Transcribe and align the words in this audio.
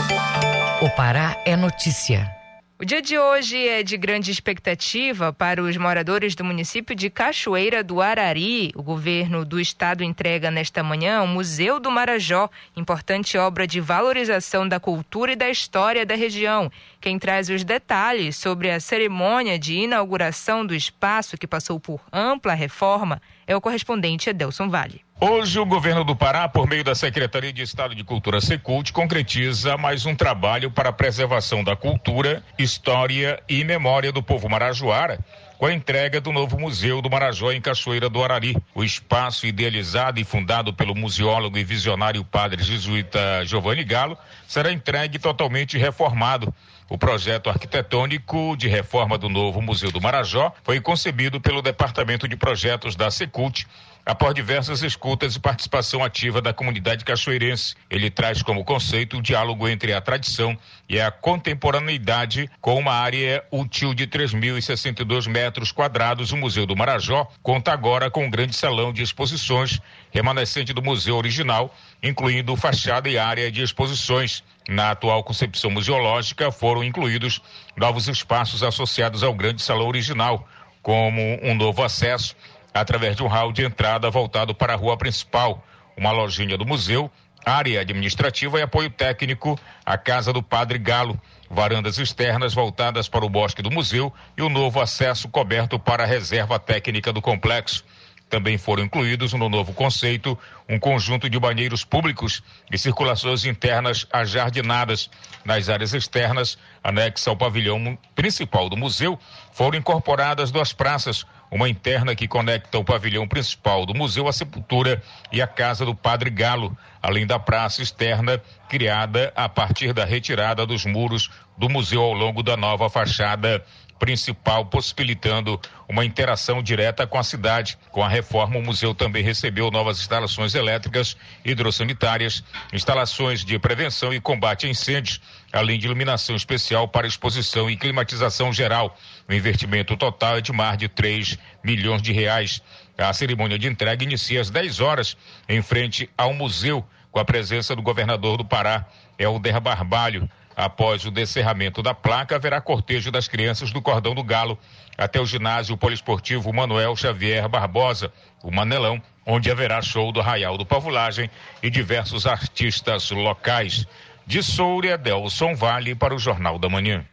O 0.81 0.89
Pará 0.91 1.37
é 1.45 1.57
notícia. 1.57 2.42
O 2.83 2.85
dia 2.85 3.01
de 3.01 3.17
hoje 3.17 3.69
é 3.69 3.81
de 3.85 3.97
grande 3.97 4.33
expectativa 4.33 5.33
para 5.33 5.63
os 5.63 5.77
moradores 5.77 6.35
do 6.35 6.43
município 6.43 6.97
de 6.97 7.09
Cachoeira 7.09 7.81
do 7.81 8.01
Arari. 8.01 8.73
O 8.75 8.83
governo 8.83 9.45
do 9.45 9.61
estado 9.61 10.03
entrega 10.03 10.51
nesta 10.51 10.83
manhã 10.83 11.23
o 11.23 11.29
Museu 11.29 11.79
do 11.79 11.93
Marajó, 11.93 12.51
importante 12.77 13.39
obra 13.39 13.69
de 13.69 13.81
valorização 13.81 14.67
da 14.67 14.81
cultura 14.81 15.31
e 15.31 15.37
da 15.37 15.49
história 15.49 16.05
da 16.05 16.17
região. 16.17 16.69
Quem 17.01 17.21
traz 17.21 17.49
os 17.49 17.63
detalhes 17.63 18.37
sobre 18.37 18.69
a 18.69 18.81
cerimônia 18.81 19.57
de 19.57 19.75
inauguração 19.75 20.67
do 20.67 20.75
espaço 20.75 21.39
que 21.39 21.47
passou 21.47 21.79
por 21.79 22.01
ampla 22.13 22.53
reforma 22.53 23.23
é 23.47 23.55
o 23.55 23.61
correspondente 23.61 24.29
Edelson 24.29 24.69
Vale. 24.69 25.05
Hoje, 25.25 25.61
o 25.61 25.65
governo 25.65 26.03
do 26.03 26.17
Pará, 26.17 26.49
por 26.49 26.67
meio 26.67 26.83
da 26.83 26.97
Secretaria 26.97 27.53
de 27.53 27.63
Estado 27.63 27.95
de 27.95 28.03
Cultura 28.03 28.41
Secult, 28.41 28.93
concretiza 28.93 29.77
mais 29.77 30.05
um 30.05 30.17
trabalho 30.17 30.69
para 30.69 30.89
a 30.89 30.93
preservação 30.93 31.63
da 31.63 31.77
cultura, 31.77 32.43
história 32.59 33.41
e 33.49 33.63
memória 33.63 34.11
do 34.11 34.21
povo 34.21 34.49
marajoara, 34.49 35.21
com 35.57 35.67
a 35.67 35.73
entrega 35.73 36.21
do 36.21 36.33
novo 36.33 36.59
Museu 36.59 37.01
do 37.01 37.09
Marajó 37.09 37.53
em 37.53 37.61
Cachoeira 37.61 38.09
do 38.09 38.21
Arari. 38.21 38.57
O 38.75 38.83
espaço 38.83 39.47
idealizado 39.47 40.19
e 40.19 40.25
fundado 40.25 40.75
pelo 40.75 40.93
museólogo 40.93 41.57
e 41.57 41.63
visionário 41.63 42.25
padre 42.25 42.61
jesuíta 42.61 43.47
Giovanni 43.47 43.85
Galo 43.85 44.19
será 44.49 44.73
entregue 44.73 45.21
totalmente 45.21 45.79
reformado. 45.79 46.53
O 46.89 46.99
projeto 46.99 47.49
arquitetônico 47.49 48.57
de 48.57 48.67
reforma 48.67 49.17
do 49.17 49.29
novo 49.29 49.63
Museu 49.63 49.93
do 49.93 50.01
Marajó 50.01 50.53
foi 50.65 50.81
concebido 50.81 51.41
pelo 51.41 51.63
Departamento 51.63 52.27
de 52.27 52.37
Projetos 52.37 52.97
da 52.97 53.09
Secult 53.09 53.67
após 54.05 54.35
diversas 54.35 54.83
escutas 54.83 55.37
e 55.37 55.41
participação 55.41 56.03
ativa 56.03 56.41
da 56.41 56.53
comunidade 56.53 57.05
cachoeirense. 57.05 57.75
Ele 57.89 58.11
traz 58.11 58.43
como 58.43 58.65
conceito 58.65 59.19
o 59.19 59.23
diálogo 59.23 59.69
entre 59.69 59.93
a 59.93 60.01
tradição 60.01 60.57
e 60.89 61.01
a 61.01 61.11
contemporaneidade 61.11 62.51
com 62.61 62.79
uma 62.79 62.93
área 62.93 63.45
útil 63.51 63.95
de 63.95 64.07
3.062 64.07 65.29
metros 65.29 65.71
quadrados. 65.71 66.33
O 66.33 66.37
Museu 66.37 66.67
do 66.67 66.77
Marajó 66.77 67.29
conta 67.43 67.73
agora 67.73 68.11
com 68.11 68.25
um 68.25 68.31
grande 68.31 68.57
salão 68.57 68.93
de 68.93 69.03
exposições 69.03 69.81
remanescente 70.11 70.73
do 70.73 70.83
museu 70.83 71.17
original, 71.17 71.75
incluindo 72.03 72.55
fachada 72.55 73.09
e 73.09 73.17
área 73.17 73.51
de 73.51 73.63
exposições. 73.63 74.43
Na 74.69 74.91
atual 74.91 75.25
concepção 75.25 75.71
museológica 75.71 76.53
foram 76.53 76.85
incluídos 76.85 77.41
novos 77.77 78.09
espaços 78.09 78.63
associados 78.63 79.23
ao 79.23 79.35
grande 79.35 79.63
salão 79.63 79.89
original, 79.89 80.47
como 80.83 81.21
um 81.43 81.55
novo 81.55 81.83
acesso 81.83 82.37
através 82.73 83.17
de 83.17 83.23
um 83.23 83.29
hall 83.29 83.53
de 83.53 83.65
entrada 83.65 84.11
voltado 84.11 84.55
para 84.55 84.73
a 84.75 84.77
rua 84.77 84.97
principal, 84.97 85.65
uma 85.97 86.11
lojinha 86.11 86.57
do 86.57 86.67
museu, 86.67 87.11
área 87.45 87.81
administrativa 87.81 88.59
e 88.59 88.63
apoio 88.63 88.91
técnico, 88.91 89.59
a 89.85 89.99
Casa 89.99 90.33
do 90.33 90.43
Padre 90.43 90.79
Galo, 90.79 91.21
varandas 91.51 91.99
externas 91.99 92.55
voltadas 92.55 93.09
para 93.09 93.25
o 93.25 93.29
bosque 93.29 93.63
do 93.63 93.71
museu 93.71 94.13
e 94.37 94.43
o 94.43 94.49
novo 94.49 94.81
acesso 94.81 95.29
coberto 95.29 95.79
para 95.79 96.05
a 96.05 96.07
reserva 96.07 96.59
técnica 96.59 97.13
do 97.13 97.21
complexo. 97.21 97.85
Também 98.33 98.57
foram 98.57 98.85
incluídos 98.85 99.35
no 99.35 99.51
novo 99.51 99.75
conceito 99.75 100.39
um 100.67 100.79
conjunto 100.79 101.29
de 101.29 101.39
banheiros 101.39 101.85
públicos 101.85 102.43
e 102.71 102.79
circulações 102.79 103.45
internas 103.45 104.07
ajardinadas. 104.11 105.11
Nas 105.45 105.69
áreas 105.69 105.93
externas, 105.93 106.57
anexa 106.83 107.29
ao 107.29 107.37
pavilhão 107.37 107.99
principal 108.15 108.71
do 108.71 108.77
museu, 108.77 109.19
foram 109.53 109.77
incorporadas 109.77 110.51
duas 110.51 110.73
praças, 110.73 111.27
uma 111.53 111.69
interna 111.69 112.15
que 112.15 112.27
conecta 112.27 112.79
o 112.79 112.85
pavilhão 112.85 113.29
principal 113.29 113.85
do 113.85 113.95
Museu 113.95 114.27
à 114.27 114.33
Sepultura 114.33 115.03
e 115.31 115.43
a 115.43 115.47
Casa 115.47 115.85
do 115.85 115.95
Padre 115.95 116.31
Galo, 116.31 116.75
além 117.03 117.27
da 117.27 117.39
praça 117.39 117.83
externa 117.83 118.43
criada 118.71 119.31
a 119.37 119.51
partir 119.51 119.93
da 119.93 120.07
retirada 120.07 120.65
dos 120.65 120.87
muros 120.87 121.31
do 121.59 121.69
museu 121.69 122.01
ao 122.01 122.15
longo 122.15 122.43
da 122.43 122.57
nova 122.57 122.89
fachada 122.89 123.63
principal, 124.03 124.67
possibilitando 124.67 125.61
uma 125.89 126.05
interação 126.05 126.61
direta 126.61 127.07
com 127.07 127.19
a 127.19 127.23
cidade. 127.23 127.79
Com 127.93 128.03
a 128.03 128.09
reforma, 128.09 128.59
o 128.59 128.63
museu 128.63 128.93
também 128.93 129.23
recebeu 129.23 129.71
novas 129.71 130.01
instalações 130.01 130.57
elétricas, 130.57 131.17
hidrossanitárias, 131.45 132.43
instalações 132.73 133.45
de 133.45 133.57
prevenção 133.61 134.13
e 134.13 134.21
combate 134.21 134.67
a 134.67 134.69
incêndios, 134.69 135.21
além 135.53 135.79
de 135.79 135.87
iluminação 135.87 136.35
especial 136.35 136.89
para 136.89 137.07
exposição 137.07 137.71
e 137.71 137.77
climatização 137.77 138.53
geral. 138.53 138.99
O 139.29 139.33
investimento 139.33 139.97
total 139.97 140.39
é 140.39 140.41
de 140.41 140.53
mais 140.53 140.77
de 140.77 140.89
3 140.89 141.39
milhões 141.63 142.03
de 142.03 142.13
reais. 142.13 142.63
A 142.99 143.13
cerimônia 143.13 143.59
de 143.59 143.69
entrega 143.69 144.05
inicia 144.05 144.41
às 144.41 144.51
10 144.51 144.81
horas 144.81 145.17
em 145.49 145.63
frente 145.63 146.09
ao 146.17 146.35
museu, 146.35 146.85
com 147.11 147.19
a 147.19 147.25
presença 147.25 147.75
do 147.77 147.83
governador 147.83 148.37
do 148.37 148.45
Pará, 148.45 148.87
Helder 149.19 149.61
Barbalho. 149.61 150.29
Após 150.55 151.05
o 151.07 151.11
descerramento 151.11 151.83
da 151.83 151.95
placa, 151.95 152.37
haverá 152.37 152.61
cortejo 152.61 153.11
das 153.11 153.27
crianças 153.27 153.73
do 153.73 153.81
Cordão 153.81 154.15
do 154.15 154.23
Galo 154.23 154.59
até 154.99 155.19
o 155.19 155.27
ginásio 155.27 155.77
poliesportivo 155.77 156.53
Manuel 156.53 156.95
Xavier 156.95 157.49
Barbosa, 157.49 158.13
o 158.43 158.51
Manelão, 158.51 159.01
onde 159.25 159.51
haverá 159.51 159.81
show 159.81 160.13
do 160.13 160.21
Arraial 160.21 160.59
do 160.59 160.67
Pavulagem 160.67 161.31
e 161.63 161.71
diversos 161.71 162.27
artistas 162.27 163.11
locais. 163.11 163.87
De 164.27 164.43
Soura, 164.43 164.99
Delson 164.99 165.55
Vale 165.55 165.95
para 165.95 166.15
o 166.15 166.19
Jornal 166.19 166.59
da 166.59 166.69
Manhã. 166.69 167.05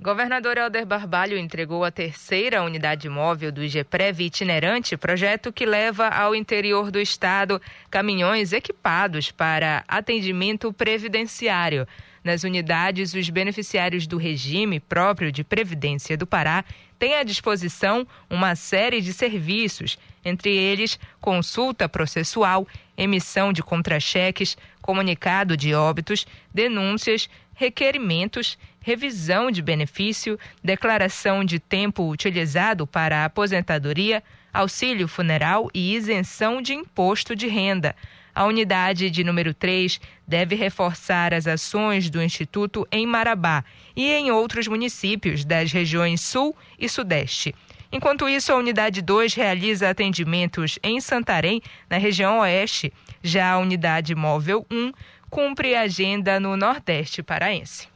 Governador 0.00 0.56
Helder 0.56 0.86
Barbalho 0.86 1.36
entregou 1.36 1.82
a 1.82 1.90
terceira 1.90 2.62
unidade 2.62 3.08
móvel 3.08 3.50
do 3.50 3.64
IGPREV 3.64 4.26
itinerante, 4.26 4.96
projeto 4.96 5.52
que 5.52 5.66
leva 5.66 6.06
ao 6.06 6.36
interior 6.36 6.92
do 6.92 7.00
estado 7.00 7.60
caminhões 7.90 8.52
equipados 8.52 9.32
para 9.32 9.82
atendimento 9.88 10.72
previdenciário. 10.72 11.84
Nas 12.22 12.44
unidades, 12.44 13.12
os 13.12 13.28
beneficiários 13.28 14.06
do 14.06 14.18
regime 14.18 14.78
próprio 14.78 15.32
de 15.32 15.42
previdência 15.42 16.16
do 16.16 16.28
Pará 16.28 16.64
têm 16.96 17.16
à 17.16 17.24
disposição 17.24 18.06
uma 18.30 18.54
série 18.54 19.00
de 19.00 19.12
serviços, 19.12 19.98
entre 20.24 20.56
eles 20.56 20.96
consulta 21.20 21.88
processual, 21.88 22.68
emissão 22.96 23.52
de 23.52 23.64
contra-cheques, 23.64 24.56
comunicado 24.80 25.56
de 25.56 25.74
óbitos, 25.74 26.26
denúncias, 26.54 27.28
requerimentos 27.58 28.56
revisão 28.80 29.50
de 29.50 29.60
benefício, 29.60 30.38
declaração 30.62 31.44
de 31.44 31.58
tempo 31.58 32.08
utilizado 32.08 32.86
para 32.86 33.18
a 33.18 33.24
aposentadoria, 33.24 34.22
auxílio 34.54 35.08
funeral 35.08 35.68
e 35.74 35.92
isenção 35.92 36.62
de 36.62 36.72
imposto 36.72 37.34
de 37.34 37.48
renda. 37.48 37.96
A 38.32 38.44
unidade 38.46 39.10
de 39.10 39.24
número 39.24 39.52
3 39.52 40.00
deve 40.26 40.54
reforçar 40.54 41.34
as 41.34 41.48
ações 41.48 42.08
do 42.08 42.22
Instituto 42.22 42.86
em 42.92 43.04
Marabá 43.04 43.64
e 43.96 44.08
em 44.12 44.30
outros 44.30 44.68
municípios 44.68 45.44
das 45.44 45.72
regiões 45.72 46.20
Sul 46.20 46.56
e 46.78 46.88
Sudeste. 46.88 47.52
Enquanto 47.90 48.28
isso, 48.28 48.52
a 48.52 48.56
unidade 48.56 49.02
2 49.02 49.34
realiza 49.34 49.90
atendimentos 49.90 50.78
em 50.82 51.00
Santarém, 51.00 51.60
na 51.90 51.96
região 51.96 52.38
Oeste. 52.38 52.92
Já 53.22 53.50
a 53.50 53.58
unidade 53.58 54.14
móvel 54.14 54.64
1 54.70 54.92
cumpre 55.30 55.74
agenda 55.74 56.40
no 56.40 56.56
Nordeste 56.56 57.22
paraense. 57.22 57.88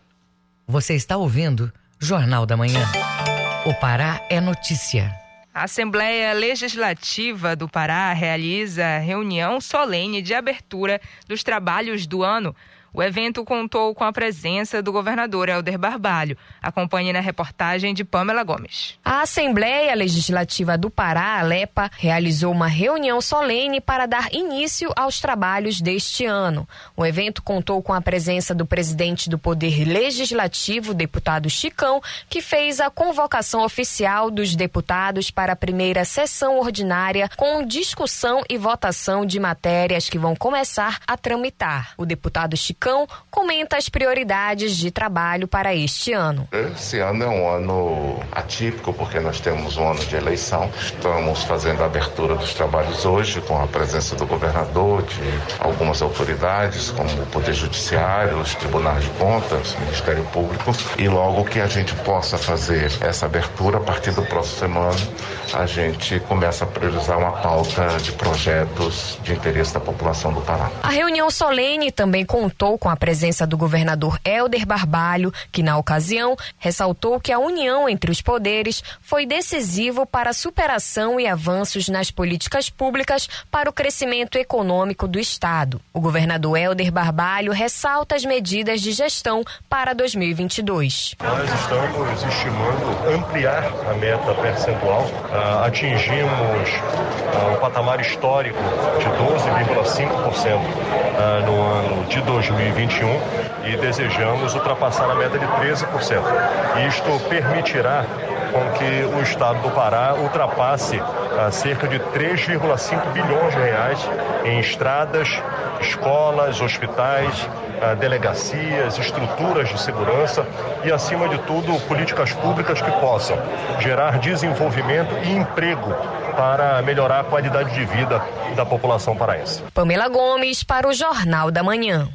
Você 0.67 0.94
está 0.94 1.17
ouvindo 1.17 1.73
Jornal 1.99 2.46
da 2.46 2.56
Manhã. 2.56 2.87
O 3.64 3.75
Pará 3.75 4.20
é 4.29 4.40
notícia. 4.40 5.12
A 5.55 5.64
Assembleia 5.64 6.32
Legislativa 6.32 7.55
do 7.55 7.69
Pará 7.69 8.12
realiza 8.12 8.99
reunião 8.99 9.61
solene 9.61 10.23
de 10.23 10.32
abertura 10.32 11.00
dos 11.29 11.43
trabalhos 11.43 12.06
do 12.06 12.23
ano 12.23 12.56
o 12.94 13.03
evento 13.03 13.43
contou 13.43 13.94
com 13.94 14.05
a 14.05 14.12
presença 14.12 14.83
do 14.83 14.93
governador 14.93 15.49
Helder 15.49 15.79
Barbalho. 15.79 16.37
Acompanhe 16.61 17.11
na 17.11 17.21
reportagem 17.21 17.94
de 17.94 18.05
Pamela 18.05 18.44
Gomes. 18.44 18.99
A 19.03 19.23
Assembleia 19.23 19.94
Legislativa 19.94 20.77
do 20.77 20.91
Pará, 20.91 21.41
Alepa, 21.41 21.91
realizou 21.97 22.53
uma 22.53 22.67
reunião 22.67 23.19
solene 23.23 23.81
para 23.81 24.05
dar 24.05 24.35
início 24.35 24.93
aos 24.94 25.21
trabalhos 25.21 25.81
deste 25.81 26.27
ano. 26.27 26.69
O 26.94 27.06
evento 27.06 27.43
contou 27.43 27.83
com 27.83 27.94
a 27.94 28.03
presença 28.03 28.55
do 28.55 28.67
presidente 28.67 29.31
do 29.31 29.38
Poder 29.38 29.87
Legislativo, 29.87 30.93
deputado 30.93 31.49
Chicão, 31.49 32.03
que 32.29 32.43
fez 32.43 32.79
a 32.79 32.91
convocação 32.91 33.65
oficial 33.65 34.31
dos 34.31 34.55
deputados 34.55 35.31
para 35.31 35.55
a 35.55 35.56
primeira 35.56 36.05
sessão 36.05 36.59
ordinária 36.59 37.31
com 37.38 37.65
discussão 37.65 38.43
e 38.50 38.59
votação 38.59 39.25
de 39.25 39.41
matérias 39.41 40.11
que 40.11 40.19
vão 40.19 40.37
começar 40.37 40.99
a 41.06 41.17
tramitar. 41.17 41.95
O 41.97 42.05
deputado 42.05 42.55
Chicão 42.55 42.81
Falcão 42.82 43.06
comenta 43.31 43.76
as 43.76 43.88
prioridades 43.88 44.76
de 44.76 44.90
trabalho 44.90 45.46
para 45.46 45.73
este 45.73 46.12
ano. 46.12 46.49
Esse 46.50 46.99
ano 46.99 47.23
é 47.23 47.29
um 47.29 47.49
ano 47.49 48.20
atípico 48.32 48.93
porque 48.93 49.20
nós 49.20 49.38
temos 49.40 49.76
um 49.76 49.88
ano 49.88 50.05
de 50.05 50.17
eleição. 50.17 50.69
Estamos 50.81 51.44
fazendo 51.44 51.81
a 51.82 51.87
abertura 51.87 52.34
dos 52.34 52.52
trabalhos 52.55 53.05
hoje 53.06 53.40
com 53.43 53.62
a 53.62 53.69
presença 53.69 54.17
do 54.17 54.26
governador, 54.26 55.02
de 55.05 55.20
algumas 55.61 56.02
autoridades, 56.02 56.90
como 56.90 57.08
o 57.23 57.26
Poder 57.26 57.55
Judiciário, 57.55 58.38
os 58.38 58.52
Tribunais 58.56 59.05
de 59.05 59.11
Contas, 59.11 59.75
o 59.75 59.81
Ministério 59.82 60.25
Público. 60.32 60.73
E 60.99 61.08
logo 61.08 61.44
que 61.44 61.61
a 61.61 61.69
gente 61.69 61.94
possa 61.96 62.37
fazer 62.37 62.90
essa 63.00 63.26
abertura, 63.26 63.78
a 63.78 63.81
partir 63.81 64.11
do 64.11 64.23
próximo 64.23 64.58
semana, 64.58 64.96
a 65.55 65.67
gente 65.67 66.19
começa 66.20 66.64
a 66.64 66.67
priorizar 66.67 67.17
uma 67.17 67.32
pauta 67.32 67.87
de 67.99 68.11
projetos 68.12 69.19
de 69.23 69.35
interesse 69.35 69.73
da 69.73 69.81
população 69.81 70.32
do 70.32 70.40
Pará. 70.40 70.69
A 70.82 70.88
reunião 70.88 71.31
solene 71.31 71.93
também 71.93 72.25
contou 72.25 72.72
com 72.79 72.89
a 72.89 72.97
presença 72.97 73.47
do 73.47 73.57
governador 73.57 74.19
Helder 74.25 74.67
Barbalho, 74.67 75.33
que 75.51 75.63
na 75.63 75.77
ocasião 75.77 76.37
ressaltou 76.59 77.21
que 77.21 77.33
a 77.33 77.39
união 77.39 77.89
entre 77.89 78.11
os 78.11 78.21
poderes 78.21 78.83
foi 79.01 79.27
decisivo 79.27 80.07
para 80.07 80.31
a 80.31 80.35
superação 80.35 81.19
e 81.19 81.27
avanços 81.27 81.89
nas 81.89 82.11
políticas 82.11 82.71
públicas 82.71 83.29
para 83.51 83.69
o 83.69 83.73
crescimento 83.73 84.39
econômico 84.39 85.07
do 85.07 85.19
Estado. 85.19 85.81
O 85.93 86.01
governador 86.01 86.57
Helder 86.57 86.91
Barbalho 86.91 87.53
ressalta 87.53 88.15
as 88.15 88.25
medidas 88.25 88.81
de 88.81 88.93
gestão 88.93 89.45
para 89.69 89.93
2022. 89.93 91.15
Nós 91.23 91.53
estamos 91.61 92.23
estimando 92.23 93.15
ampliar 93.15 93.65
a 93.91 93.95
meta 93.95 94.35
percentual. 94.35 95.03
Uh, 95.03 95.65
atingimos 95.65 96.69
uh, 96.71 97.53
um 97.53 97.61
patamar 97.61 98.01
histórico 98.01 98.59
de 98.99 99.07
12,5% 99.07 100.57
uh, 100.57 101.47
no 101.47 101.61
ano 101.61 102.05
de 102.07 102.21
2020 102.23 102.62
2021 102.70 103.20
e 103.64 103.76
desejamos 103.76 104.55
ultrapassar 104.55 105.11
a 105.11 105.14
meta 105.14 105.38
de 105.38 105.47
13%. 105.47 106.23
Isto 106.88 107.29
permitirá 107.29 108.05
com 108.53 108.70
que 108.79 109.17
o 109.17 109.23
estado 109.23 109.61
do 109.62 109.70
Pará 109.70 110.14
ultrapasse 110.14 111.00
a 111.00 111.47
ah, 111.47 111.50
cerca 111.50 111.88
de 111.88 111.99
3,5 111.99 113.12
bilhões 113.12 113.55
de 113.55 113.61
reais 113.61 113.99
em 114.44 114.61
estradas, 114.61 115.29
escolas, 115.81 116.61
hospitais, 116.61 117.49
ah, 117.81 117.94
delegacias, 117.94 118.99
estruturas 118.99 119.70
de 119.70 119.81
segurança 119.81 120.47
e, 120.85 120.93
acima 120.93 121.29
de 121.29 121.38
tudo, 121.38 121.81
políticas 121.88 122.32
públicas 122.35 122.82
que 122.82 122.91
possam 122.93 123.38
gerar 123.81 124.19
desenvolvimento 124.19 125.14
e 125.25 125.32
emprego 125.32 125.94
para 126.37 126.82
melhorar 126.82 127.20
a 127.20 127.25
qualidade 127.25 127.73
de 127.73 127.85
vida 127.87 128.23
da 128.55 128.67
população 128.67 129.17
paraense. 129.17 129.62
Pamela 129.73 130.09
Gomes 130.09 130.62
para 130.62 130.87
o 130.87 130.93
Jornal 130.93 131.50
da 131.50 131.62
Manhã. 131.62 132.09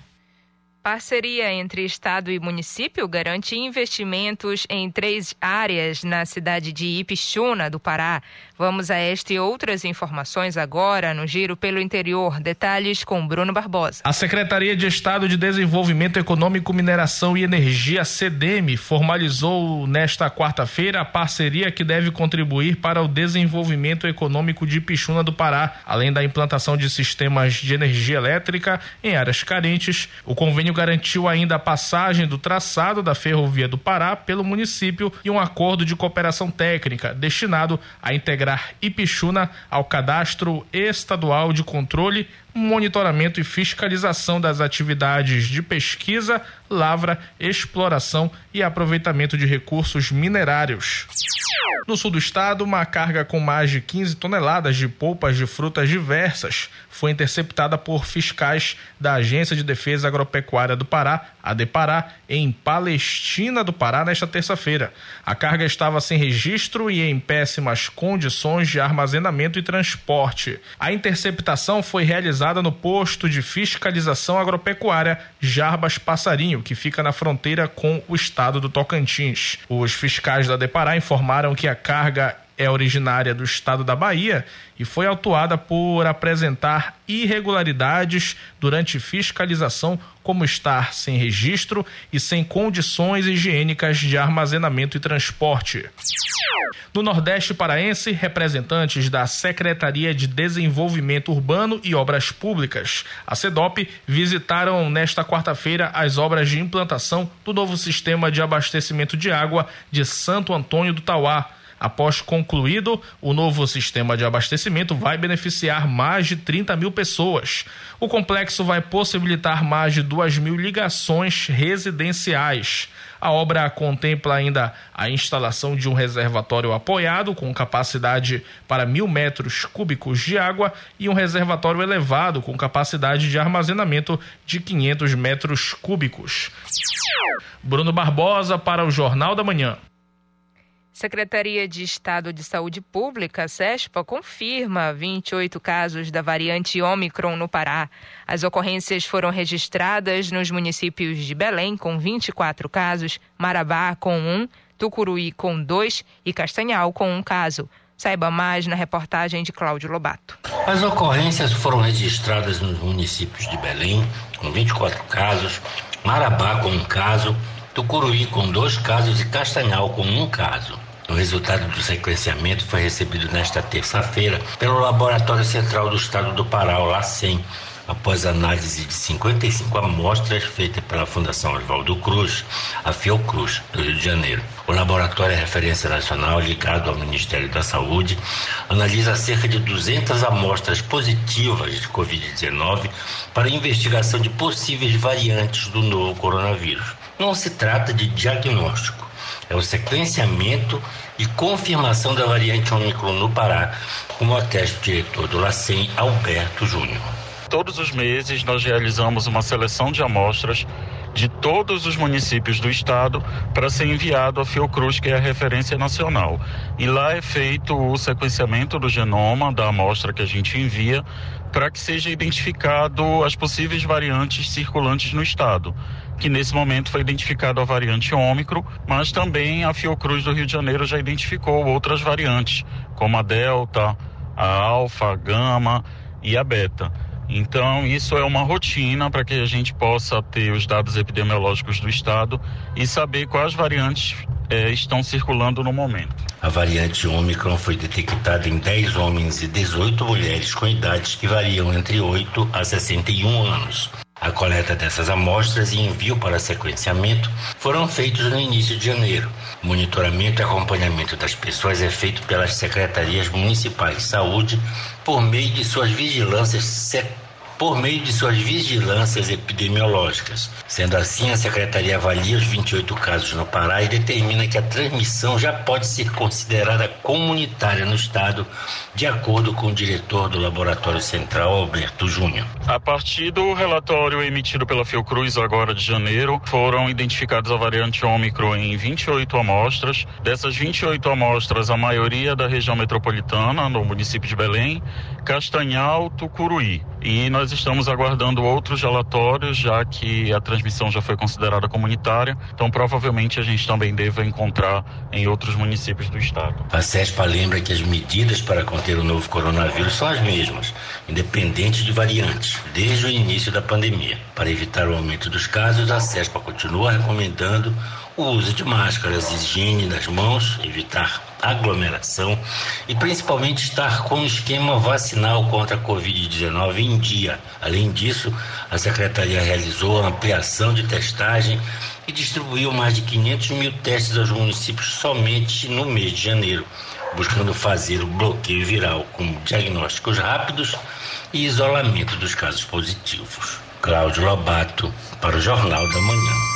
Parceria 0.88 1.52
entre 1.52 1.84
Estado 1.84 2.32
e 2.32 2.40
município 2.40 3.06
garante 3.10 3.58
investimentos 3.58 4.66
em 4.70 4.90
três 4.90 5.36
áreas 5.42 6.02
na 6.02 6.26
cidade 6.26 6.72
de 6.72 6.86
Ipixuna, 6.86 7.70
do 7.70 7.78
Pará. 7.78 8.22
Vamos 8.58 8.90
a 8.90 8.96
esta 8.96 9.34
e 9.34 9.38
outras 9.38 9.84
informações 9.84 10.56
agora 10.56 11.14
no 11.14 11.28
Giro 11.28 11.58
pelo 11.58 11.82
Interior. 11.82 12.40
Detalhes 12.40 13.04
com 13.04 13.28
Bruno 13.28 13.52
Barbosa. 13.52 14.02
A 14.06 14.14
Secretaria 14.14 14.78
de 14.78 14.88
Estado 14.88 15.28
de 15.28 15.36
Desenvolvimento 15.36 16.18
Econômico, 16.18 16.72
Mineração 16.72 17.36
e 17.38 17.44
Energia, 17.44 18.06
CDM, 18.06 18.78
formalizou 18.78 19.86
nesta 19.88 20.30
quarta-feira 20.30 21.02
a 21.02 21.06
parceria 21.06 21.70
que 21.70 21.84
deve 21.84 22.12
contribuir 22.12 22.78
para 22.78 23.02
o 23.02 23.10
desenvolvimento 23.10 24.08
econômico 24.08 24.66
de 24.66 24.78
Ipixuna 24.78 25.22
do 25.22 25.34
Pará, 25.34 25.82
além 25.86 26.14
da 26.14 26.24
implantação 26.24 26.78
de 26.78 26.90
sistemas 26.90 27.56
de 27.56 27.74
energia 27.74 28.16
elétrica 28.16 28.80
em 29.04 29.18
áreas 29.18 29.44
carentes. 29.44 30.08
O 30.26 30.34
convênio 30.34 30.77
garantiu 30.78 31.28
ainda 31.28 31.56
a 31.56 31.60
passagem 31.60 32.28
do 32.28 32.38
traçado 32.38 33.02
da 33.02 33.16
Ferrovia 33.16 33.68
do 33.68 33.80
Pará 33.80 34.16
pelo 34.16 34.44
município 34.44 35.12
e 35.26 35.30
um 35.30 35.40
acordo 35.40 35.84
de 35.84 35.96
cooperação 35.96 36.52
técnica 36.52 37.16
destinado 37.16 37.80
a 38.00 38.14
integrar 38.14 38.76
Ipixuna 38.80 39.50
ao 39.72 39.84
cadastro 39.84 40.66
estadual 40.72 41.52
de 41.52 41.64
controle 41.64 42.28
monitoramento 42.58 43.40
e 43.40 43.44
fiscalização 43.44 44.42
das 44.42 44.60
atividades 44.60 45.46
de 45.46 45.62
pesquisa, 45.62 46.42
lavra, 46.70 47.20
exploração 47.40 48.32
e 48.54 48.64
aproveitamento 48.64 49.38
de 49.38 49.46
recursos 49.46 50.12
minerários. 50.12 51.08
No 51.88 51.96
sul 51.96 52.12
do 52.12 52.18
estado, 52.18 52.64
uma 52.64 52.86
carga 52.86 53.24
com 53.24 53.40
mais 53.40 53.70
de 53.70 53.80
15 53.80 54.16
toneladas 54.16 54.76
de 54.76 54.88
polpas 54.88 55.38
de 55.38 55.46
frutas 55.46 55.88
diversas 55.88 56.70
foi 56.98 57.12
interceptada 57.12 57.78
por 57.78 58.06
fiscais 58.06 58.76
da 59.00 59.14
Agência 59.14 59.56
de 59.56 59.64
Defesa 59.64 60.08
Agropecuária 60.08 60.76
do 60.76 60.84
Pará, 60.84 61.28
a 61.44 61.54
Depará, 61.54 62.12
em 62.28 62.52
Palestina 62.52 63.64
do 63.64 63.72
Pará, 63.72 64.04
nesta 64.04 64.26
terça-feira. 64.26 64.92
A 65.24 65.36
carga 65.36 65.64
estava 65.64 66.02
sem 66.02 66.18
registro 66.18 66.90
e 66.90 67.02
em 67.02 67.20
péssimas 67.20 67.88
condições 67.88 68.68
de 68.68 68.80
armazenamento 68.80 69.60
e 69.60 69.64
transporte. 69.64 70.60
A 70.80 70.92
interceptação 70.92 71.84
foi 71.84 72.04
realizada 72.04 72.47
no 72.56 72.72
posto 72.72 73.30
de 73.30 73.42
fiscalização 73.42 74.40
agropecuária 74.40 75.20
Jarbas 75.40 75.98
Passarinho, 75.98 76.62
que 76.62 76.76
fica 76.76 77.04
na 77.04 77.12
fronteira 77.12 77.68
com 77.68 78.02
o 78.08 78.16
estado 78.16 78.60
do 78.60 78.70
Tocantins. 78.70 79.60
Os 79.70 79.94
fiscais 79.94 80.48
da 80.48 80.58
Depará 80.58 80.96
informaram 80.96 81.54
que 81.54 81.68
a 81.68 81.76
carga 81.76 82.36
é 82.58 82.70
originária 82.70 83.36
do 83.36 83.44
estado 83.44 83.84
da 83.84 83.96
Bahia 83.96 84.46
e 84.80 84.84
foi 84.84 85.06
autuada 85.06 85.58
por 85.58 86.06
apresentar 86.06 86.98
irregularidades 87.08 88.36
durante 88.60 89.00
fiscalização, 89.00 90.00
como 90.24 90.44
estar 90.44 90.94
sem 90.94 91.18
registro 91.18 91.86
e 92.12 92.20
sem 92.20 92.44
condições 92.44 93.26
higiênicas 93.28 93.98
de 93.98 94.18
armazenamento 94.18 94.98
e 94.98 95.00
transporte. 95.00 95.88
No 96.94 97.04
Nordeste 97.04 97.54
Paraense, 97.54 98.12
representantes 98.12 99.10
da 99.10 99.26
Secretaria 99.28 100.14
de 100.14 100.26
Desenvolvimento 100.28 101.32
Urbano 101.32 101.80
e 101.84 101.94
Obras 101.94 102.32
Públicas, 102.32 103.06
a 103.26 103.36
SEDOP, 103.36 103.88
visitaram 104.08 104.90
nesta 104.90 105.24
quarta-feira 105.24 105.92
as 105.94 106.18
obras 106.18 106.50
de 106.50 106.60
implantação 106.60 107.30
do 107.46 107.54
novo 107.54 107.78
sistema 107.78 108.32
de 108.32 108.42
abastecimento 108.42 109.16
de 109.16 109.32
água 109.32 109.68
de 109.92 110.04
Santo 110.04 110.54
Antônio 110.54 110.92
do 110.94 111.02
Tauá 111.02 111.57
Após 111.80 112.22
concluído, 112.22 113.02
o 113.22 113.34
novo 113.34 113.68
sistema 113.68 114.18
de 114.18 114.26
abastecimento 114.26 114.96
vai 114.96 115.18
beneficiar 115.18 115.88
mais 115.88 116.26
de 116.26 116.36
30 116.36 116.76
mil 116.76 116.92
pessoas. 116.92 117.66
O 118.00 118.08
complexo 118.08 118.64
vai 118.64 118.82
possibilitar 118.82 119.64
mais 119.64 119.94
de 119.94 120.02
2 120.02 120.40
mil 120.40 120.56
ligações 120.56 121.48
residenciais. 121.48 122.90
A 123.20 123.32
obra 123.32 123.70
contempla 123.70 124.36
ainda 124.36 124.74
a 124.94 125.10
instalação 125.10 125.76
de 125.76 125.90
um 125.90 125.94
reservatório 125.94 126.74
apoiado 126.74 127.34
com 127.34 127.54
capacidade 127.54 128.44
para 128.68 128.86
mil 128.86 129.08
metros 129.08 129.66
cúbicos 129.66 130.20
de 130.20 130.38
água 130.38 130.74
e 131.00 131.10
um 131.10 131.14
reservatório 131.14 131.82
elevado 131.82 132.42
com 132.42 132.56
capacidade 132.58 133.30
de 133.30 133.40
armazenamento 133.40 134.20
de 134.46 134.60
500 134.60 135.14
metros 135.16 135.74
cúbicos. 135.74 136.52
Bruno 137.62 137.92
Barbosa 137.92 138.58
para 138.58 138.86
o 138.86 138.92
Jornal 138.92 139.36
da 139.36 139.44
Manhã. 139.44 139.78
Secretaria 140.98 141.68
de 141.68 141.84
Estado 141.84 142.34
de 142.34 142.44
Saúde 142.44 142.82
Pública, 142.82 143.48
SESPA, 143.48 144.04
confirma 144.04 144.92
28 144.92 145.60
casos 145.60 146.10
da 146.10 146.24
variante 146.24 146.82
Omicron 146.82 147.36
no 147.36 147.48
Pará. 147.48 147.88
As 148.26 148.42
ocorrências 148.44 149.06
foram 149.06 149.30
registradas 149.30 150.32
nos 150.32 150.50
municípios 150.50 151.20
de 151.20 151.36
Belém, 151.36 151.78
com 151.78 152.00
24 152.00 152.68
casos, 152.68 153.20
Marabá, 153.38 153.96
com 153.96 154.18
1, 154.18 154.48
Tucuruí, 154.76 155.32
com 155.34 155.62
2 155.62 156.04
e 156.26 156.34
Castanhal, 156.34 156.92
com 156.92 157.16
1 157.16 157.22
caso. 157.22 157.70
Saiba 157.96 158.32
mais 158.32 158.66
na 158.66 158.76
reportagem 158.76 159.44
de 159.44 159.54
Cláudio 159.54 159.92
Lobato. 159.92 160.40
As 160.66 160.82
ocorrências 160.82 161.54
foram 161.54 161.80
registradas 161.80 162.60
nos 162.60 162.80
municípios 162.80 163.48
de 163.48 163.58
Belém, 163.58 164.04
com 164.40 164.52
24 164.52 165.04
casos, 165.04 165.62
Marabá, 166.04 166.60
com 166.60 166.70
um 166.70 166.84
caso, 166.84 167.38
Tucuruí, 167.76 168.26
com 168.26 168.52
dois 168.52 168.80
casos 168.80 169.22
e 169.22 169.30
Castanhal, 169.30 169.92
com 169.92 170.02
um 170.02 170.28
caso. 170.28 170.87
O 171.10 171.14
resultado 171.14 171.66
do 171.70 171.82
sequenciamento 171.82 172.66
foi 172.66 172.82
recebido 172.82 173.32
nesta 173.32 173.62
terça-feira 173.62 174.42
pelo 174.60 174.80
Laboratório 174.80 175.46
Central 175.46 175.90
do 175.90 175.96
Estado 175.96 176.34
do 176.34 176.44
Pará, 176.44 176.80
o 176.80 176.86
LACEN, 176.86 177.42
após 177.88 178.26
análise 178.26 178.84
de 178.84 178.94
55 178.94 179.78
amostras 179.78 180.44
feitas 180.44 180.84
pela 180.84 181.06
Fundação 181.06 181.54
Oswaldo 181.54 181.96
Cruz, 181.98 182.44
a 182.84 182.92
Fiocruz, 182.92 183.62
do 183.72 183.82
Rio 183.82 183.96
de 183.96 184.04
Janeiro. 184.04 184.44
O 184.68 184.74
laboratório 184.74 185.34
é 185.34 185.40
referência 185.40 185.90
nacional 185.90 186.42
ligado 186.42 186.90
ao 186.90 186.98
Ministério 186.98 187.48
da 187.48 187.64
Saúde, 187.64 188.18
analisa 188.68 189.16
cerca 189.16 189.48
de 189.48 189.60
200 189.60 190.24
amostras 190.26 190.82
positivas 190.82 191.80
de 191.80 191.88
Covid-19 191.88 192.90
para 193.34 193.50
investigação 193.50 194.20
de 194.20 194.30
possíveis 194.30 194.94
variantes 194.96 195.70
do 195.70 195.82
novo 195.82 196.20
coronavírus. 196.20 196.98
Não 197.18 197.34
se 197.34 197.52
trata 197.52 197.94
de 197.94 198.08
diagnóstico 198.08 198.97
é 199.50 199.56
o 199.56 199.62
sequenciamento 199.62 200.82
e 201.18 201.26
confirmação 201.26 202.14
da 202.14 202.26
variante 202.26 202.74
Ômicron 202.74 203.14
no 203.14 203.30
Pará, 203.30 203.74
como 204.18 204.36
atesta 204.36 204.80
o 204.80 204.84
diretor 204.84 205.28
do 205.28 205.40
LACEN, 205.40 205.90
Alberto 205.96 206.66
Júnior. 206.66 207.02
Todos 207.50 207.80
os 207.80 207.92
meses 207.92 208.44
nós 208.44 208.64
realizamos 208.64 209.26
uma 209.26 209.42
seleção 209.42 209.92
de 209.92 210.04
amostras 210.04 210.68
de 211.14 211.30
todos 211.30 211.86
os 211.86 211.96
municípios 211.96 212.60
do 212.60 212.70
estado 212.70 213.24
para 213.54 213.70
ser 213.70 213.88
enviado 213.88 214.42
à 214.42 214.46
Fiocruz, 214.46 215.00
que 215.00 215.10
é 215.10 215.16
a 215.16 215.20
referência 215.20 215.78
nacional. 215.78 216.40
E 216.78 216.86
lá 216.86 217.14
é 217.14 217.22
feito 217.22 217.76
o 217.76 217.98
sequenciamento 217.98 218.78
do 218.78 218.90
genoma 218.90 219.52
da 219.52 219.70
amostra 219.70 220.14
que 220.14 220.22
a 220.22 220.26
gente 220.28 220.60
envia 220.60 221.04
para 221.52 221.72
que 221.72 221.80
seja 221.80 222.10
identificado 222.10 223.24
as 223.24 223.36
possíveis 223.36 223.82
variantes 223.84 224.52
circulantes 224.52 225.14
no 225.14 225.24
estado 225.24 225.74
que 226.18 226.30
nesse 226.30 226.54
momento 226.54 226.90
foi 226.90 227.02
identificado 227.02 227.62
a 227.62 227.66
variante 227.66 228.14
Ômicron, 228.14 228.64
mas 228.88 229.12
também 229.12 229.64
a 229.64 229.74
Fiocruz 229.74 230.24
do 230.24 230.34
Rio 230.34 230.46
de 230.46 230.52
Janeiro 230.52 230.86
já 230.86 230.98
identificou 230.98 231.66
outras 231.66 232.02
variantes, 232.02 232.64
como 232.96 233.18
a 233.18 233.22
Delta, 233.22 233.96
a 234.36 234.48
Alfa, 234.48 235.14
a 235.14 235.16
Gama 235.16 235.84
e 236.24 236.38
a 236.38 236.44
Beta. 236.44 236.92
Então, 237.30 237.86
isso 237.86 238.16
é 238.16 238.24
uma 238.24 238.42
rotina 238.42 239.10
para 239.10 239.26
que 239.26 239.34
a 239.34 239.46
gente 239.46 239.74
possa 239.74 240.22
ter 240.24 240.52
os 240.52 240.66
dados 240.66 240.96
epidemiológicos 240.96 241.80
do 241.80 241.90
estado 241.90 242.40
e 242.76 242.88
saber 242.88 243.28
quais 243.28 243.54
variantes 243.54 244.16
eh, 244.50 244.72
estão 244.72 245.04
circulando 245.04 245.62
no 245.62 245.74
momento. 245.74 246.16
A 246.42 246.48
variante 246.48 247.06
Ômicron 247.06 247.58
foi 247.58 247.76
detectada 247.76 248.48
em 248.48 248.60
10 248.60 248.96
homens 248.96 249.44
e 249.44 249.48
18 249.48 250.06
mulheres 250.06 250.56
com 250.56 250.68
idades 250.68 251.16
que 251.16 251.28
variam 251.28 251.74
entre 251.74 252.00
8 252.00 252.50
a 252.54 252.64
61 252.64 253.44
anos. 253.44 253.90
A 254.20 254.32
coleta 254.32 254.76
dessas 254.76 255.10
amostras 255.10 255.72
e 255.72 255.80
envio 255.80 256.18
para 256.18 256.40
sequenciamento 256.40 257.30
foram 257.60 257.88
feitos 257.88 258.26
no 258.26 258.40
início 258.40 258.76
de 258.78 258.88
janeiro. 258.88 259.32
Monitoramento 259.62 260.42
e 260.42 260.44
acompanhamento 260.44 261.16
das 261.16 261.36
pessoas 261.36 261.82
é 261.82 261.90
feito 261.90 262.24
pelas 262.24 262.56
secretarias 262.56 263.30
municipais 263.30 263.98
de 263.98 264.04
saúde 264.04 264.60
por 265.06 265.22
meio 265.22 265.52
de 265.52 265.64
suas 265.64 265.92
vigilâncias 265.92 266.64
sectoriais 266.64 267.27
por 267.58 267.78
meio 267.80 268.02
de 268.02 268.14
suas 268.14 268.38
vigilâncias 268.38 269.30
epidemiológicas. 269.30 270.50
Sendo 270.68 270.96
assim, 270.96 271.32
a 271.32 271.38
Secretaria 271.38 271.96
avalia 271.96 272.38
os 272.38 272.44
28 272.44 272.94
casos 272.96 273.34
no 273.34 273.46
Pará 273.46 273.82
e 273.82 273.88
determina 273.88 274.48
que 274.48 274.58
a 274.58 274.62
transmissão 274.62 275.40
já 275.40 275.54
pode 275.54 275.88
ser 275.88 276.12
considerada 276.12 276.88
comunitária 277.02 277.86
no 277.86 277.96
Estado, 277.96 278.46
de 278.94 279.06
acordo 279.08 279.54
com 279.54 279.68
o 279.68 279.74
diretor 279.74 280.30
do 280.30 280.40
Laboratório 280.40 281.02
Central, 281.02 281.54
Alberto 281.54 282.08
Júnior. 282.08 282.46
A 282.68 282.80
partir 282.80 283.32
do 283.32 283.54
relatório 283.54 284.22
emitido 284.22 284.66
pela 284.66 284.86
Fiocruz 284.86 285.38
agora 285.38 285.74
de 285.74 285.84
janeiro, 285.84 286.42
foram 286.46 286.90
identificadas 286.90 287.52
a 287.52 287.56
variante 287.56 288.06
Ômicron 288.06 288.56
em 288.56 288.76
28 288.76 289.38
amostras. 289.38 290.06
Dessas 290.22 290.56
28 290.56 291.10
amostras, 291.10 291.70
a 291.70 291.78
maioria 291.78 292.36
da 292.36 292.48
região 292.48 292.76
metropolitana, 292.76 293.70
no 293.70 293.84
município 293.84 294.28
de 294.28 294.36
Belém, 294.36 294.82
Castanhal, 295.26 296.10
Tucuruí. 296.10 296.82
E 297.02 297.30
nós 297.30 297.52
estamos 297.52 297.88
aguardando 297.88 298.44
outros 298.44 298.82
relatórios, 298.82 299.58
já 299.58 299.84
que 299.86 300.34
a 300.34 300.42
transmissão 300.42 300.92
já 300.92 301.02
foi 301.02 301.16
considerada 301.16 301.68
comunitária. 301.68 302.38
Então, 302.54 302.70
provavelmente, 302.70 303.40
a 303.40 303.44
gente 303.44 303.66
também 303.68 303.94
deve 303.94 304.24
encontrar 304.24 304.84
em 305.12 305.28
outros 305.28 305.56
municípios 305.56 306.10
do 306.10 306.18
estado. 306.18 306.66
A 306.72 306.82
CESPA 306.82 307.26
lembra 307.26 307.62
que 307.62 307.72
as 307.72 307.82
medidas 307.82 308.42
para 308.42 308.64
conter 308.64 308.98
o 308.98 309.04
novo 309.04 309.30
coronavírus 309.30 309.94
são 309.94 310.08
as 310.08 310.22
mesmas, 310.22 310.74
independente 311.08 311.84
de 311.84 311.92
variantes, 311.92 312.60
desde 312.74 313.06
o 313.06 313.10
início 313.10 313.52
da 313.52 313.62
pandemia. 313.62 314.18
Para 314.36 314.50
evitar 314.50 314.88
o 314.88 314.96
aumento 314.96 315.30
dos 315.30 315.48
casos, 315.48 315.92
a 315.92 316.00
CESPA 316.00 316.40
continua 316.40 316.92
recomendando 316.92 317.74
o 318.18 318.24
uso 318.24 318.52
de 318.52 318.64
máscaras, 318.64 319.32
higiene 319.32 319.88
das 319.88 320.08
mãos, 320.08 320.60
evitar 320.64 321.37
aglomeração 321.50 322.38
e 322.88 322.96
principalmente 322.96 323.64
estar 323.64 324.04
com 324.04 324.22
o 324.22 324.26
esquema 324.26 324.80
vacinal 324.80 325.46
contra 325.50 325.76
a 325.76 325.80
Covid-19 325.80 326.78
em 326.80 326.98
dia. 326.98 327.40
Além 327.62 327.92
disso, 327.92 328.34
a 328.70 328.78
Secretaria 328.78 329.42
realizou 329.42 330.04
a 330.04 330.08
ampliação 330.08 330.74
de 330.74 330.84
testagem 330.84 331.60
e 332.08 332.12
distribuiu 332.12 332.72
mais 332.72 332.96
de 332.96 333.02
500 333.02 333.50
mil 333.52 333.72
testes 333.84 334.18
aos 334.18 334.32
municípios 334.32 334.94
somente 334.94 335.68
no 335.68 335.86
mês 335.86 336.12
de 336.12 336.24
janeiro, 336.24 336.66
buscando 337.16 337.54
fazer 337.54 338.02
o 338.02 338.08
bloqueio 338.08 338.66
viral 338.66 339.06
com 339.14 339.36
diagnósticos 339.44 340.18
rápidos 340.18 340.76
e 341.34 341.46
isolamento 341.46 342.16
dos 342.16 342.34
casos 342.34 342.64
positivos. 342.64 343.60
Cláudio 343.82 344.26
Lobato, 344.26 344.94
para 345.22 345.38
o 345.38 345.42
Jornal 345.42 345.88
da 345.90 346.02
Manhã. 346.02 346.47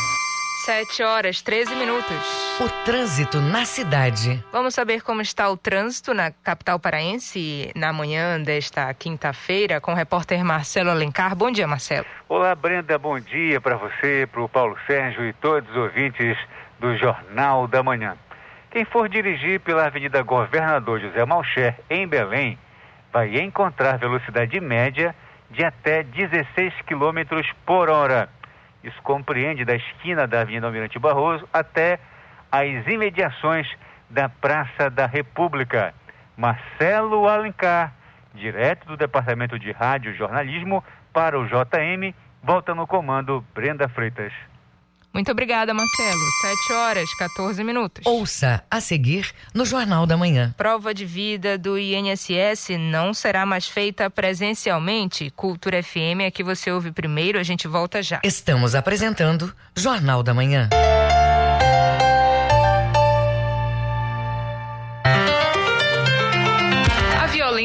7 0.66 1.02
horas 1.02 1.42
13 1.42 1.76
minutos. 1.76 2.60
O 2.60 2.70
trânsito 2.86 3.42
na 3.42 3.66
cidade. 3.66 4.44
Vamos 4.52 4.76
saber 4.76 5.02
como 5.02 5.20
está 5.20 5.50
o 5.50 5.58
trânsito 5.58 6.14
na 6.14 6.30
capital 6.30 6.80
paraense 6.80 7.72
na 7.76 7.92
manhã 7.92 8.40
desta 8.40 8.94
quinta-feira 8.94 9.82
com 9.82 9.92
o 9.92 9.96
repórter 9.96 10.46
Marcelo 10.46 10.92
Alencar. 10.92 11.36
Bom 11.36 11.50
dia, 11.50 11.66
Marcelo. 11.66 12.06
Olá, 12.30 12.54
Brenda. 12.54 13.00
Bom 13.00 13.20
dia 13.20 13.60
para 13.60 13.76
você, 13.76 14.30
para 14.32 14.42
o 14.42 14.48
Paulo 14.48 14.78
Sérgio 14.86 15.26
e 15.26 15.34
todos 15.34 15.68
os 15.72 15.78
ouvintes 15.78 16.38
do 16.80 16.96
Jornal 16.96 17.68
da 17.68 17.82
Manhã. 17.82 18.16
Quem 18.70 18.86
for 18.86 19.10
dirigir 19.10 19.60
pela 19.62 19.88
Avenida 19.88 20.22
Governador 20.22 21.02
José 21.02 21.26
Malcher, 21.26 21.76
em 21.90 22.08
Belém, 22.08 22.56
vai 23.12 23.36
encontrar 23.40 23.98
velocidade 23.98 24.60
média 24.60 25.16
de 25.50 25.66
até 25.66 26.04
16 26.04 26.72
km 26.86 27.42
por 27.66 27.90
hora. 27.90 28.30
Isso 28.84 29.02
compreende 29.02 29.64
da 29.64 29.76
esquina 29.76 30.28
da 30.28 30.42
Avenida 30.42 30.68
Almirante 30.68 30.98
Barroso 30.98 31.48
até 31.54 32.00
as 32.52 32.86
imediações 32.88 33.68
da 34.10 34.28
Praça 34.28 34.90
da 34.90 35.06
República. 35.06 35.94
Marcelo 36.36 37.28
Alencar, 37.28 37.94
direto 38.34 38.88
do 38.88 38.98
Departamento 38.98 39.60
de 39.60 39.72
Rádio 39.72 40.12
e 40.12 40.16
Jornalismo 40.16 40.84
para 41.14 41.40
o 41.40 41.46
JM, 41.46 42.14
volta 42.44 42.74
no 42.74 42.88
comando 42.88 43.46
Brenda 43.54 43.88
Freitas. 43.88 44.34
Muito 45.14 45.32
obrigada, 45.32 45.74
Marcelo. 45.74 46.20
7 46.42 46.74
horas, 46.74 47.14
14 47.16 47.64
minutos. 47.64 48.06
Ouça 48.06 48.64
a 48.70 48.80
seguir 48.80 49.32
no 49.54 49.66
Jornal 49.66 50.06
da 50.06 50.16
Manhã. 50.16 50.54
Prova 50.58 50.94
de 50.94 51.06
vida 51.06 51.58
do 51.58 51.78
INSS 51.78 52.70
não 52.80 53.14
será 53.14 53.46
mais 53.46 53.68
feita 53.68 54.10
presencialmente. 54.10 55.30
Cultura 55.32 55.84
FM 55.84 56.22
é 56.22 56.32
que 56.32 56.44
você 56.44 56.72
ouve 56.72 56.92
primeiro, 56.92 57.38
a 57.38 57.44
gente 57.44 57.68
volta 57.68 58.02
já. 58.02 58.22
Estamos 58.24 58.74
apresentando 58.74 59.54
Jornal 59.76 60.24
da 60.24 60.34
Manhã. 60.34 60.70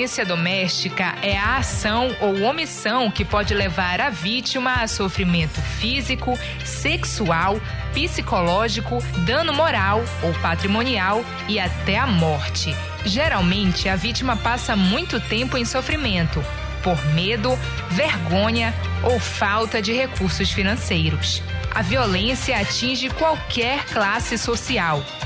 Violência 0.06 0.24
doméstica 0.24 1.16
é 1.20 1.36
a 1.36 1.56
ação 1.56 2.14
ou 2.20 2.42
omissão 2.42 3.10
que 3.10 3.24
pode 3.24 3.52
levar 3.52 4.00
a 4.00 4.08
vítima 4.08 4.74
a 4.74 4.86
sofrimento 4.86 5.60
físico, 5.60 6.38
sexual, 6.64 7.60
psicológico, 7.92 9.02
dano 9.24 9.52
moral 9.52 10.04
ou 10.22 10.32
patrimonial 10.34 11.24
e 11.48 11.58
até 11.58 11.98
a 11.98 12.06
morte. 12.06 12.72
Geralmente, 13.04 13.88
a 13.88 13.96
vítima 13.96 14.36
passa 14.36 14.76
muito 14.76 15.18
tempo 15.18 15.58
em 15.58 15.64
sofrimento 15.64 16.40
por 16.84 17.04
medo, 17.06 17.58
vergonha 17.90 18.72
ou 19.02 19.18
falta 19.18 19.82
de 19.82 19.92
recursos 19.92 20.52
financeiros. 20.52 21.42
A 21.74 21.82
violência 21.82 22.56
atinge 22.56 23.10
qualquer 23.10 23.84
classe 23.86 24.38
social, 24.38 25.04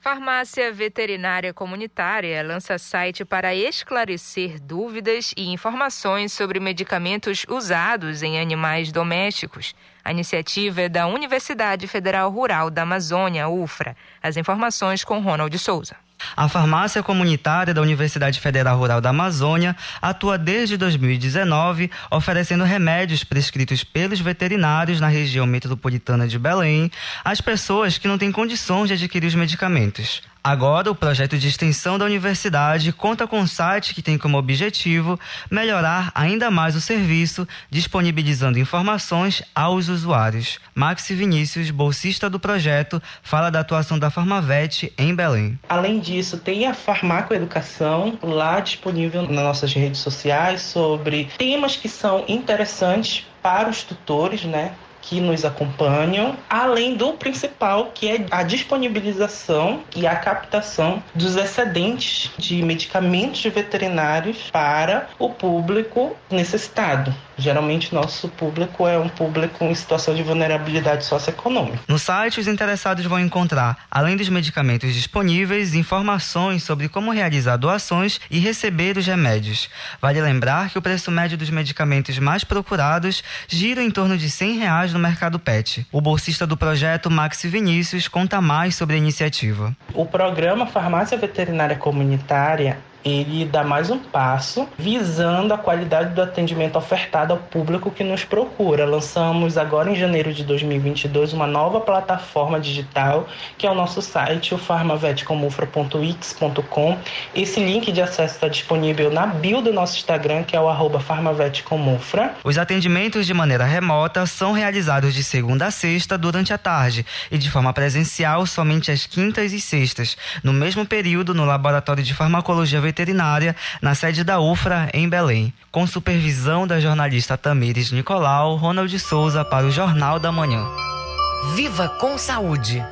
Farmácia 0.00 0.72
Veterinária 0.72 1.52
Comunitária 1.52 2.40
lança 2.42 2.78
site 2.78 3.24
para 3.24 3.52
esclarecer 3.54 4.60
dúvidas 4.60 5.34
e 5.36 5.48
informações 5.48 6.32
sobre 6.32 6.60
medicamentos 6.60 7.44
usados 7.48 8.22
em 8.22 8.40
animais 8.40 8.92
domésticos. 8.92 9.74
A 10.04 10.12
iniciativa 10.12 10.82
é 10.82 10.88
da 10.88 11.08
Universidade 11.08 11.88
Federal 11.88 12.30
Rural 12.30 12.70
da 12.70 12.82
Amazônia, 12.82 13.48
UFRA. 13.48 13.96
As 14.22 14.36
informações 14.36 15.02
com 15.02 15.18
Ronald 15.18 15.58
Souza. 15.58 15.96
A 16.36 16.48
farmácia 16.48 17.02
comunitária 17.02 17.74
da 17.74 17.80
Universidade 17.80 18.40
Federal 18.40 18.78
Rural 18.78 19.00
da 19.00 19.10
Amazônia 19.10 19.76
atua 20.00 20.36
desde 20.36 20.76
2019, 20.76 21.90
oferecendo 22.10 22.64
remédios 22.64 23.24
prescritos 23.24 23.84
pelos 23.84 24.20
veterinários 24.20 25.00
na 25.00 25.08
região 25.08 25.46
metropolitana 25.46 26.26
de 26.26 26.38
Belém 26.38 26.90
às 27.24 27.40
pessoas 27.40 27.98
que 27.98 28.08
não 28.08 28.18
têm 28.18 28.32
condições 28.32 28.88
de 28.88 28.94
adquirir 28.94 29.26
os 29.26 29.34
medicamentos. 29.34 30.22
Agora, 30.42 30.90
o 30.90 30.94
projeto 30.94 31.36
de 31.36 31.48
extensão 31.48 31.98
da 31.98 32.04
universidade 32.04 32.92
conta 32.92 33.26
com 33.26 33.40
um 33.40 33.46
site 33.46 33.94
que 33.94 34.02
tem 34.02 34.16
como 34.16 34.38
objetivo 34.38 35.18
melhorar 35.50 36.10
ainda 36.14 36.50
mais 36.50 36.76
o 36.76 36.80
serviço, 36.80 37.46
disponibilizando 37.70 38.58
informações 38.58 39.42
aos 39.54 39.88
usuários. 39.88 40.58
Maxi 40.74 41.14
Vinícius, 41.14 41.70
bolsista 41.70 42.30
do 42.30 42.40
projeto, 42.40 43.02
fala 43.22 43.50
da 43.50 43.60
atuação 43.60 43.98
da 43.98 44.10
Farmavet 44.10 44.92
em 44.96 45.14
Belém. 45.14 45.58
Além 45.68 45.98
disso, 46.00 46.38
tem 46.38 46.66
a 46.66 46.74
Farmacoeducação 46.74 48.18
lá 48.22 48.60
disponível 48.60 49.22
nas 49.22 49.44
nossas 49.44 49.72
redes 49.72 50.00
sociais 50.00 50.62
sobre 50.62 51.28
temas 51.36 51.76
que 51.76 51.88
são 51.88 52.24
interessantes 52.28 53.26
para 53.42 53.68
os 53.68 53.82
tutores, 53.82 54.44
né? 54.44 54.72
Que 55.02 55.20
nos 55.20 55.44
acompanham, 55.44 56.36
além 56.48 56.96
do 56.96 57.12
principal, 57.14 57.92
que 57.94 58.08
é 58.08 58.26
a 58.30 58.42
disponibilização 58.42 59.82
e 59.96 60.06
a 60.06 60.16
captação 60.16 61.02
dos 61.14 61.36
excedentes 61.36 62.30
de 62.36 62.62
medicamentos 62.62 63.42
veterinários 63.44 64.50
para 64.50 65.08
o 65.18 65.30
público 65.30 66.16
necessitado. 66.30 67.14
Geralmente, 67.38 67.94
nosso 67.94 68.28
público 68.28 68.86
é 68.86 68.98
um 68.98 69.08
público 69.08 69.64
em 69.64 69.74
situação 69.74 70.12
de 70.12 70.24
vulnerabilidade 70.24 71.04
socioeconômica. 71.04 71.78
No 71.86 71.98
site, 71.98 72.40
os 72.40 72.48
interessados 72.48 73.04
vão 73.04 73.20
encontrar, 73.20 73.86
além 73.88 74.16
dos 74.16 74.28
medicamentos 74.28 74.92
disponíveis, 74.92 75.72
informações 75.74 76.64
sobre 76.64 76.88
como 76.88 77.12
realizar 77.12 77.56
doações 77.56 78.20
e 78.28 78.40
receber 78.40 78.98
os 78.98 79.06
remédios. 79.06 79.70
Vale 80.02 80.20
lembrar 80.20 80.68
que 80.68 80.78
o 80.78 80.82
preço 80.82 81.12
médio 81.12 81.38
dos 81.38 81.48
medicamentos 81.48 82.18
mais 82.18 82.42
procurados 82.42 83.22
gira 83.46 83.82
em 83.82 83.90
torno 83.90 84.18
de 84.18 84.28
100 84.28 84.58
reais 84.58 84.92
no 84.98 85.02
mercado 85.02 85.38
PET. 85.38 85.86
O 85.92 86.00
bolsista 86.00 86.46
do 86.46 86.56
projeto, 86.56 87.10
Maxi 87.10 87.48
Vinícius, 87.48 88.08
conta 88.08 88.40
mais 88.40 88.74
sobre 88.74 88.96
a 88.96 88.98
iniciativa. 88.98 89.74
O 89.94 90.04
programa 90.04 90.66
Farmácia 90.66 91.16
Veterinária 91.16 91.76
Comunitária 91.76 92.78
ele 93.04 93.44
dá 93.44 93.62
mais 93.62 93.90
um 93.90 93.98
passo 93.98 94.66
visando 94.76 95.54
a 95.54 95.58
qualidade 95.58 96.12
do 96.14 96.22
atendimento 96.22 96.76
ofertado 96.76 97.32
ao 97.32 97.38
público 97.38 97.88
que 97.90 98.04
nos 98.04 98.24
procura. 98.24 98.84
Lançamos 98.84 99.56
agora 99.56 99.90
em 99.90 99.96
janeiro 99.96 100.30
de 100.32 100.44
2022 100.44 101.32
uma 101.32 101.46
nova 101.46 101.80
plataforma 101.80 102.60
digital 102.60 103.26
que 103.56 103.66
é 103.66 103.70
o 103.70 103.74
nosso 103.74 104.02
site, 104.02 104.54
o 104.54 104.58
farmavetcomufra.wix.com. 104.58 106.98
Esse 107.34 107.58
link 107.60 107.90
de 107.92 108.02
acesso 108.02 108.34
está 108.34 108.48
disponível 108.48 109.10
na 109.10 109.26
bio 109.26 109.62
do 109.62 109.72
nosso 109.72 109.96
Instagram, 109.96 110.44
que 110.44 110.54
é 110.56 110.60
o 110.60 110.68
arroba 110.68 111.00
farmavetcomufra. 111.00 112.34
Os 112.44 112.58
atendimentos 112.58 113.26
de 113.26 113.34
maneira 113.34 113.64
remota 113.64 114.26
são 114.26 114.52
realizados 114.52 115.14
de 115.14 115.24
segunda 115.24 115.66
a 115.66 115.70
sexta 115.70 116.18
durante 116.18 116.52
a 116.52 116.58
tarde 116.58 117.06
e 117.30 117.38
de 117.38 117.48
forma 117.50 117.72
presencial 117.72 118.44
somente 118.46 118.90
às 118.90 119.06
quintas 119.06 119.52
e 119.52 119.60
sextas, 119.60 120.16
no 120.42 120.52
mesmo 120.52 120.84
período 120.84 121.32
no 121.34 121.44
Laboratório 121.44 122.02
de 122.02 122.12
Farmacologia 122.14 122.80
Veterinária, 122.88 123.54
na 123.82 123.94
sede 123.94 124.24
da 124.24 124.40
UFRA, 124.40 124.88
em 124.94 125.06
Belém. 125.06 125.52
Com 125.70 125.86
supervisão 125.86 126.66
da 126.66 126.80
jornalista 126.80 127.36
Tamires 127.36 127.92
Nicolau, 127.92 128.56
Ronald 128.56 128.98
Souza 128.98 129.44
para 129.44 129.66
o 129.66 129.70
Jornal 129.70 130.18
da 130.18 130.32
Manhã. 130.32 130.64
Viva 131.54 131.86
com 131.88 132.16
saúde! 132.16 132.82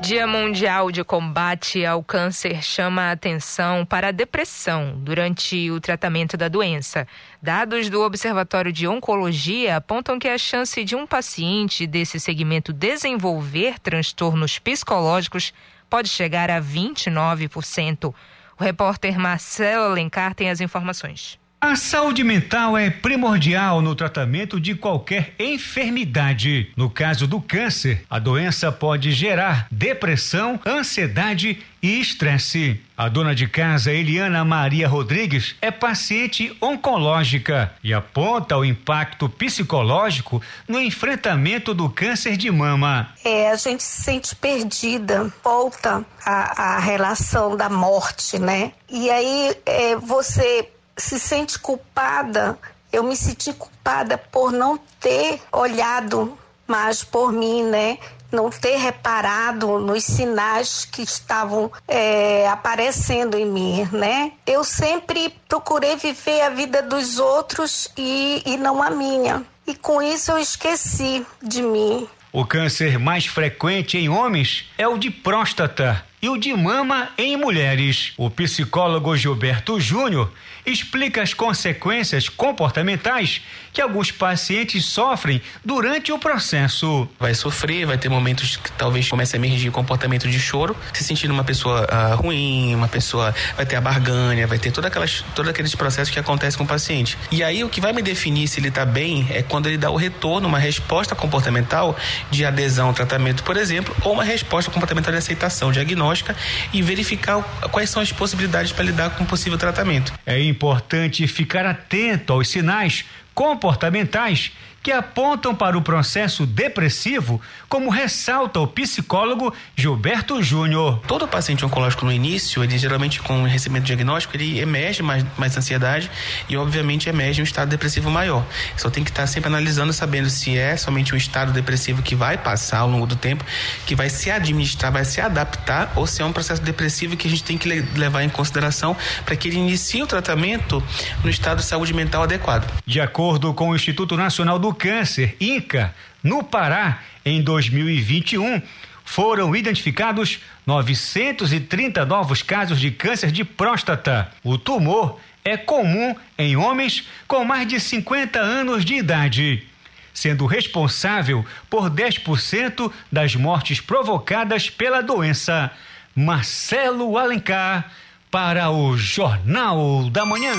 Dia 0.00 0.26
Mundial 0.26 0.90
de 0.90 1.02
Combate 1.04 1.86
ao 1.86 2.02
Câncer 2.02 2.62
chama 2.62 3.02
a 3.02 3.12
atenção 3.12 3.86
para 3.86 4.08
a 4.08 4.12
depressão 4.12 4.94
durante 4.98 5.70
o 5.70 5.80
tratamento 5.80 6.36
da 6.36 6.48
doença. 6.48 7.06
Dados 7.40 7.88
do 7.88 8.02
Observatório 8.02 8.70
de 8.72 8.86
Oncologia 8.86 9.76
apontam 9.76 10.18
que 10.18 10.28
a 10.28 10.36
chance 10.36 10.84
de 10.84 10.94
um 10.94 11.06
paciente 11.06 11.86
desse 11.86 12.20
segmento 12.20 12.72
desenvolver 12.72 13.78
transtornos 13.78 14.58
psicológicos 14.58 15.54
pode 15.88 16.08
chegar 16.08 16.50
a 16.50 16.60
29%. 16.60 18.12
O 18.58 18.62
repórter 18.62 19.18
Marcelo 19.18 19.84
Alencar 19.84 20.34
tem 20.34 20.50
as 20.50 20.60
informações. 20.60 21.38
A 21.64 21.76
saúde 21.76 22.22
mental 22.22 22.76
é 22.76 22.90
primordial 22.90 23.80
no 23.80 23.94
tratamento 23.94 24.60
de 24.60 24.74
qualquer 24.74 25.32
enfermidade. 25.38 26.70
No 26.76 26.90
caso 26.90 27.26
do 27.26 27.40
câncer, 27.40 28.04
a 28.08 28.18
doença 28.18 28.70
pode 28.70 29.12
gerar 29.12 29.66
depressão, 29.70 30.60
ansiedade 30.66 31.64
e 31.82 31.98
estresse. 31.98 32.78
A 32.94 33.08
dona 33.08 33.34
de 33.34 33.48
casa 33.48 33.90
Eliana 33.90 34.44
Maria 34.44 34.86
Rodrigues 34.86 35.56
é 35.60 35.70
paciente 35.70 36.54
oncológica 36.60 37.72
e 37.82 37.94
aponta 37.94 38.58
o 38.58 38.64
impacto 38.64 39.26
psicológico 39.26 40.42
no 40.68 40.78
enfrentamento 40.78 41.72
do 41.72 41.88
câncer 41.88 42.36
de 42.36 42.50
mama. 42.50 43.08
É, 43.24 43.50
a 43.50 43.56
gente 43.56 43.82
se 43.82 44.02
sente 44.02 44.36
perdida, 44.36 45.32
volta 45.42 46.04
a, 46.24 46.74
a 46.74 46.78
relação 46.78 47.56
da 47.56 47.70
morte, 47.70 48.38
né? 48.38 48.72
E 48.88 49.10
aí 49.10 49.56
é, 49.66 49.96
você 49.96 50.68
se 50.96 51.18
sente 51.18 51.58
culpada. 51.58 52.58
Eu 52.92 53.02
me 53.02 53.16
senti 53.16 53.52
culpada 53.52 54.16
por 54.16 54.52
não 54.52 54.78
ter 55.00 55.40
olhado 55.52 56.38
mais 56.66 57.02
por 57.04 57.32
mim, 57.32 57.62
né? 57.64 57.98
Não 58.30 58.50
ter 58.50 58.76
reparado 58.76 59.78
nos 59.78 60.04
sinais 60.04 60.84
que 60.84 61.02
estavam 61.02 61.70
é, 61.86 62.48
aparecendo 62.48 63.36
em 63.36 63.46
mim, 63.46 63.88
né? 63.92 64.32
Eu 64.46 64.64
sempre 64.64 65.34
procurei 65.48 65.96
viver 65.96 66.42
a 66.42 66.50
vida 66.50 66.82
dos 66.82 67.18
outros 67.18 67.88
e, 67.96 68.42
e 68.44 68.56
não 68.56 68.82
a 68.82 68.90
minha. 68.90 69.44
E 69.66 69.74
com 69.74 70.02
isso 70.02 70.32
eu 70.32 70.38
esqueci 70.38 71.24
de 71.42 71.62
mim. 71.62 72.08
O 72.32 72.44
câncer 72.44 72.98
mais 72.98 73.26
frequente 73.26 73.96
em 73.96 74.08
homens 74.08 74.68
é 74.76 74.88
o 74.88 74.98
de 74.98 75.08
próstata 75.08 76.04
e 76.20 76.28
o 76.28 76.36
de 76.36 76.52
mama 76.52 77.10
em 77.16 77.36
mulheres. 77.36 78.12
O 78.16 78.28
psicólogo 78.28 79.16
Gilberto 79.16 79.78
Júnior 79.78 80.32
explica 80.66 81.22
as 81.22 81.34
consequências 81.34 82.28
comportamentais 82.28 83.42
que 83.72 83.80
alguns 83.80 84.10
pacientes 84.10 84.84
sofrem 84.84 85.42
durante 85.64 86.12
o 86.12 86.18
processo. 86.18 87.08
Vai 87.18 87.34
sofrer, 87.34 87.86
vai 87.86 87.98
ter 87.98 88.08
momentos 88.08 88.56
que 88.56 88.70
talvez 88.72 89.08
comece 89.08 89.36
a 89.36 89.38
emergir 89.38 89.70
comportamento 89.70 90.28
de 90.28 90.38
choro, 90.38 90.76
se 90.92 91.02
sentindo 91.02 91.34
uma 91.34 91.44
pessoa 91.44 91.86
uh, 91.86 92.16
ruim, 92.16 92.74
uma 92.74 92.88
pessoa 92.88 93.34
vai 93.56 93.66
ter 93.66 93.76
a 93.76 93.80
barganha, 93.80 94.46
vai 94.46 94.58
ter 94.58 94.70
toda 94.70 94.88
aquelas, 94.88 95.24
todos 95.34 95.50
aqueles 95.50 95.74
processos 95.74 96.12
que 96.12 96.20
acontecem 96.20 96.56
com 96.56 96.64
o 96.64 96.66
paciente. 96.66 97.18
E 97.30 97.42
aí 97.42 97.64
o 97.64 97.68
que 97.68 97.80
vai 97.80 97.92
me 97.92 98.00
definir 98.00 98.46
se 98.46 98.60
ele 98.60 98.68
está 98.68 98.84
bem 98.84 99.26
é 99.30 99.42
quando 99.42 99.66
ele 99.66 99.76
dá 99.76 99.90
o 99.90 99.96
retorno, 99.96 100.46
uma 100.46 100.58
resposta 100.58 101.14
comportamental 101.14 101.96
de 102.30 102.44
adesão 102.44 102.88
ao 102.88 102.94
tratamento, 102.94 103.42
por 103.42 103.56
exemplo, 103.56 103.94
ou 104.02 104.12
uma 104.12 104.24
resposta 104.24 104.70
comportamental 104.70 105.12
de 105.12 105.18
aceitação 105.18 105.72
diagnóstica 105.72 106.36
e 106.72 106.80
verificar 106.80 107.42
quais 107.72 107.90
são 107.90 108.00
as 108.00 108.12
possibilidades 108.12 108.70
para 108.70 108.84
lidar 108.84 109.10
com 109.10 109.24
um 109.24 109.26
possível 109.26 109.58
tratamento. 109.58 110.12
É 110.24 110.40
importante 110.54 111.26
ficar 111.26 111.66
atento 111.66 112.32
aos 112.32 112.48
sinais 112.48 113.04
comportamentais 113.34 114.52
que 114.84 114.92
apontam 114.92 115.54
para 115.54 115.78
o 115.78 115.80
processo 115.80 116.44
depressivo, 116.44 117.40
como 117.70 117.88
ressalta 117.88 118.60
o 118.60 118.66
psicólogo 118.66 119.50
Gilberto 119.74 120.42
Júnior. 120.42 121.00
Todo 121.06 121.26
paciente 121.26 121.64
oncológico 121.64 122.04
no 122.04 122.12
início, 122.12 122.62
ele 122.62 122.76
geralmente 122.76 123.22
com 123.22 123.44
recebimento 123.44 123.86
diagnóstico, 123.86 124.36
ele 124.36 124.60
emerge 124.60 125.02
mais, 125.02 125.24
mais 125.38 125.56
ansiedade 125.56 126.10
e 126.50 126.56
obviamente 126.58 127.08
emerge 127.08 127.40
um 127.40 127.44
estado 127.44 127.70
depressivo 127.70 128.10
maior. 128.10 128.44
Só 128.76 128.90
tem 128.90 129.02
que 129.02 129.08
estar 129.08 129.26
sempre 129.26 129.48
analisando, 129.48 129.90
sabendo 129.90 130.28
se 130.28 130.58
é 130.58 130.76
somente 130.76 131.14
um 131.14 131.16
estado 131.16 131.50
depressivo 131.50 132.02
que 132.02 132.14
vai 132.14 132.36
passar 132.36 132.80
ao 132.80 132.90
longo 132.90 133.06
do 133.06 133.16
tempo, 133.16 133.42
que 133.86 133.94
vai 133.94 134.10
se 134.10 134.30
administrar, 134.30 134.92
vai 134.92 135.06
se 135.06 135.18
adaptar, 135.18 135.94
ou 135.96 136.06
se 136.06 136.20
é 136.20 136.26
um 136.26 136.32
processo 136.32 136.60
depressivo 136.60 137.16
que 137.16 137.26
a 137.26 137.30
gente 137.30 137.42
tem 137.42 137.56
que 137.56 137.66
levar 137.70 138.22
em 138.22 138.28
consideração 138.28 138.94
para 139.24 139.34
que 139.34 139.48
ele 139.48 139.56
inicie 139.56 140.02
o 140.02 140.06
tratamento 140.06 140.82
no 141.22 141.30
estado 141.30 141.60
de 141.60 141.64
saúde 141.64 141.94
mental 141.94 142.24
adequado. 142.24 142.70
De 142.84 143.00
acordo 143.00 143.54
com 143.54 143.70
o 143.70 143.74
Instituto 143.74 144.14
Nacional 144.14 144.58
do 144.58 144.73
Câncer, 144.74 145.36
INCA, 145.40 145.94
no 146.22 146.42
Pará, 146.42 147.02
em 147.24 147.42
2021, 147.42 148.60
foram 149.04 149.54
identificados 149.54 150.40
930 150.66 152.04
novos 152.06 152.42
casos 152.42 152.80
de 152.80 152.90
câncer 152.90 153.30
de 153.30 153.44
próstata. 153.44 154.30
O 154.42 154.56
tumor 154.56 155.20
é 155.44 155.56
comum 155.56 156.16
em 156.38 156.56
homens 156.56 157.06
com 157.28 157.44
mais 157.44 157.68
de 157.68 157.78
50 157.78 158.38
anos 158.38 158.84
de 158.84 158.94
idade, 158.94 159.66
sendo 160.12 160.46
responsável 160.46 161.44
por 161.68 161.90
10% 161.90 162.90
das 163.12 163.34
mortes 163.34 163.80
provocadas 163.80 164.70
pela 164.70 165.02
doença. 165.02 165.70
Marcelo 166.16 167.18
Alencar, 167.18 167.90
para 168.30 168.70
o 168.70 168.96
Jornal 168.96 170.08
da 170.10 170.24
Manhã. 170.24 170.52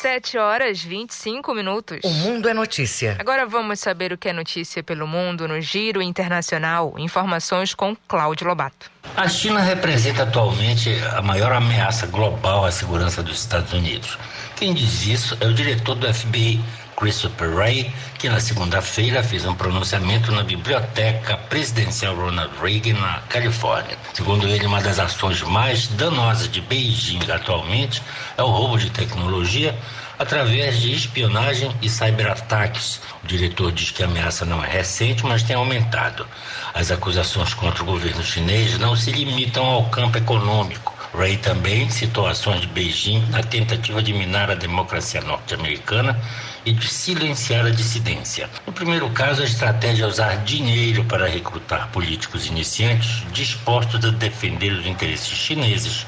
7 0.00 0.38
horas 0.38 0.80
25 0.80 1.52
minutos. 1.52 1.98
O 2.04 2.08
mundo 2.08 2.48
é 2.48 2.54
notícia. 2.54 3.16
Agora 3.18 3.44
vamos 3.46 3.80
saber 3.80 4.12
o 4.12 4.16
que 4.16 4.28
é 4.28 4.32
notícia 4.32 4.80
pelo 4.80 5.08
mundo 5.08 5.48
no 5.48 5.60
Giro 5.60 6.00
Internacional. 6.00 6.94
Informações 6.98 7.74
com 7.74 7.96
Cláudio 8.06 8.46
Lobato. 8.46 8.88
A 9.16 9.28
China 9.28 9.58
representa 9.58 10.22
atualmente 10.22 10.88
a 11.16 11.20
maior 11.20 11.52
ameaça 11.52 12.06
global 12.06 12.64
à 12.64 12.70
segurança 12.70 13.24
dos 13.24 13.40
Estados 13.40 13.72
Unidos. 13.72 14.16
Quem 14.54 14.72
diz 14.72 15.04
isso 15.04 15.36
é 15.40 15.46
o 15.46 15.52
diretor 15.52 15.96
do 15.96 16.14
FBI, 16.14 16.60
Christopher 16.98 17.54
Wray, 17.54 17.92
que 18.18 18.28
na 18.28 18.40
segunda-feira 18.40 19.22
fez 19.22 19.46
um 19.46 19.54
pronunciamento 19.54 20.32
na 20.32 20.42
Biblioteca 20.42 21.36
Presidencial 21.36 22.16
Ronald 22.16 22.50
Reagan, 22.60 22.98
na 22.98 23.20
Califórnia. 23.28 23.96
Segundo 24.12 24.48
ele, 24.48 24.66
uma 24.66 24.82
das 24.82 24.98
ações 24.98 25.40
mais 25.42 25.86
danosas 25.86 26.50
de 26.50 26.60
Beijing 26.60 27.30
atualmente 27.30 28.02
é 28.36 28.42
o 28.42 28.50
roubo 28.50 28.78
de 28.78 28.90
tecnologia 28.90 29.78
através 30.18 30.80
de 30.80 30.92
espionagem 30.92 31.72
e 31.80 31.88
cyberataques. 31.88 33.00
O 33.22 33.26
diretor 33.28 33.70
diz 33.70 33.92
que 33.92 34.02
a 34.02 34.06
ameaça 34.06 34.44
não 34.44 34.64
é 34.64 34.68
recente, 34.68 35.24
mas 35.24 35.44
tem 35.44 35.54
aumentado. 35.54 36.26
As 36.74 36.90
acusações 36.90 37.54
contra 37.54 37.84
o 37.84 37.86
governo 37.86 38.24
chinês 38.24 38.76
não 38.76 38.96
se 38.96 39.12
limitam 39.12 39.64
ao 39.64 39.84
campo 39.84 40.18
econômico. 40.18 40.98
Ray 41.16 41.36
também 41.36 41.88
citou 41.88 42.26
ações 42.26 42.60
de 42.60 42.66
Beijing 42.66 43.24
na 43.30 43.42
tentativa 43.42 44.02
de 44.02 44.12
minar 44.12 44.50
a 44.50 44.54
democracia 44.54 45.20
norte-americana 45.20 46.20
e 46.68 46.72
de 46.72 46.86
silenciar 46.86 47.64
a 47.64 47.70
dissidência. 47.70 48.48
No 48.66 48.72
primeiro 48.74 49.08
caso, 49.10 49.40
a 49.40 49.44
estratégia 49.46 50.04
é 50.04 50.06
usar 50.06 50.36
dinheiro 50.44 51.02
para 51.04 51.26
recrutar 51.26 51.88
políticos 51.88 52.46
iniciantes 52.46 53.24
dispostos 53.32 54.04
a 54.04 54.10
defender 54.10 54.72
os 54.72 54.86
interesses 54.86 55.28
chineses 55.28 56.06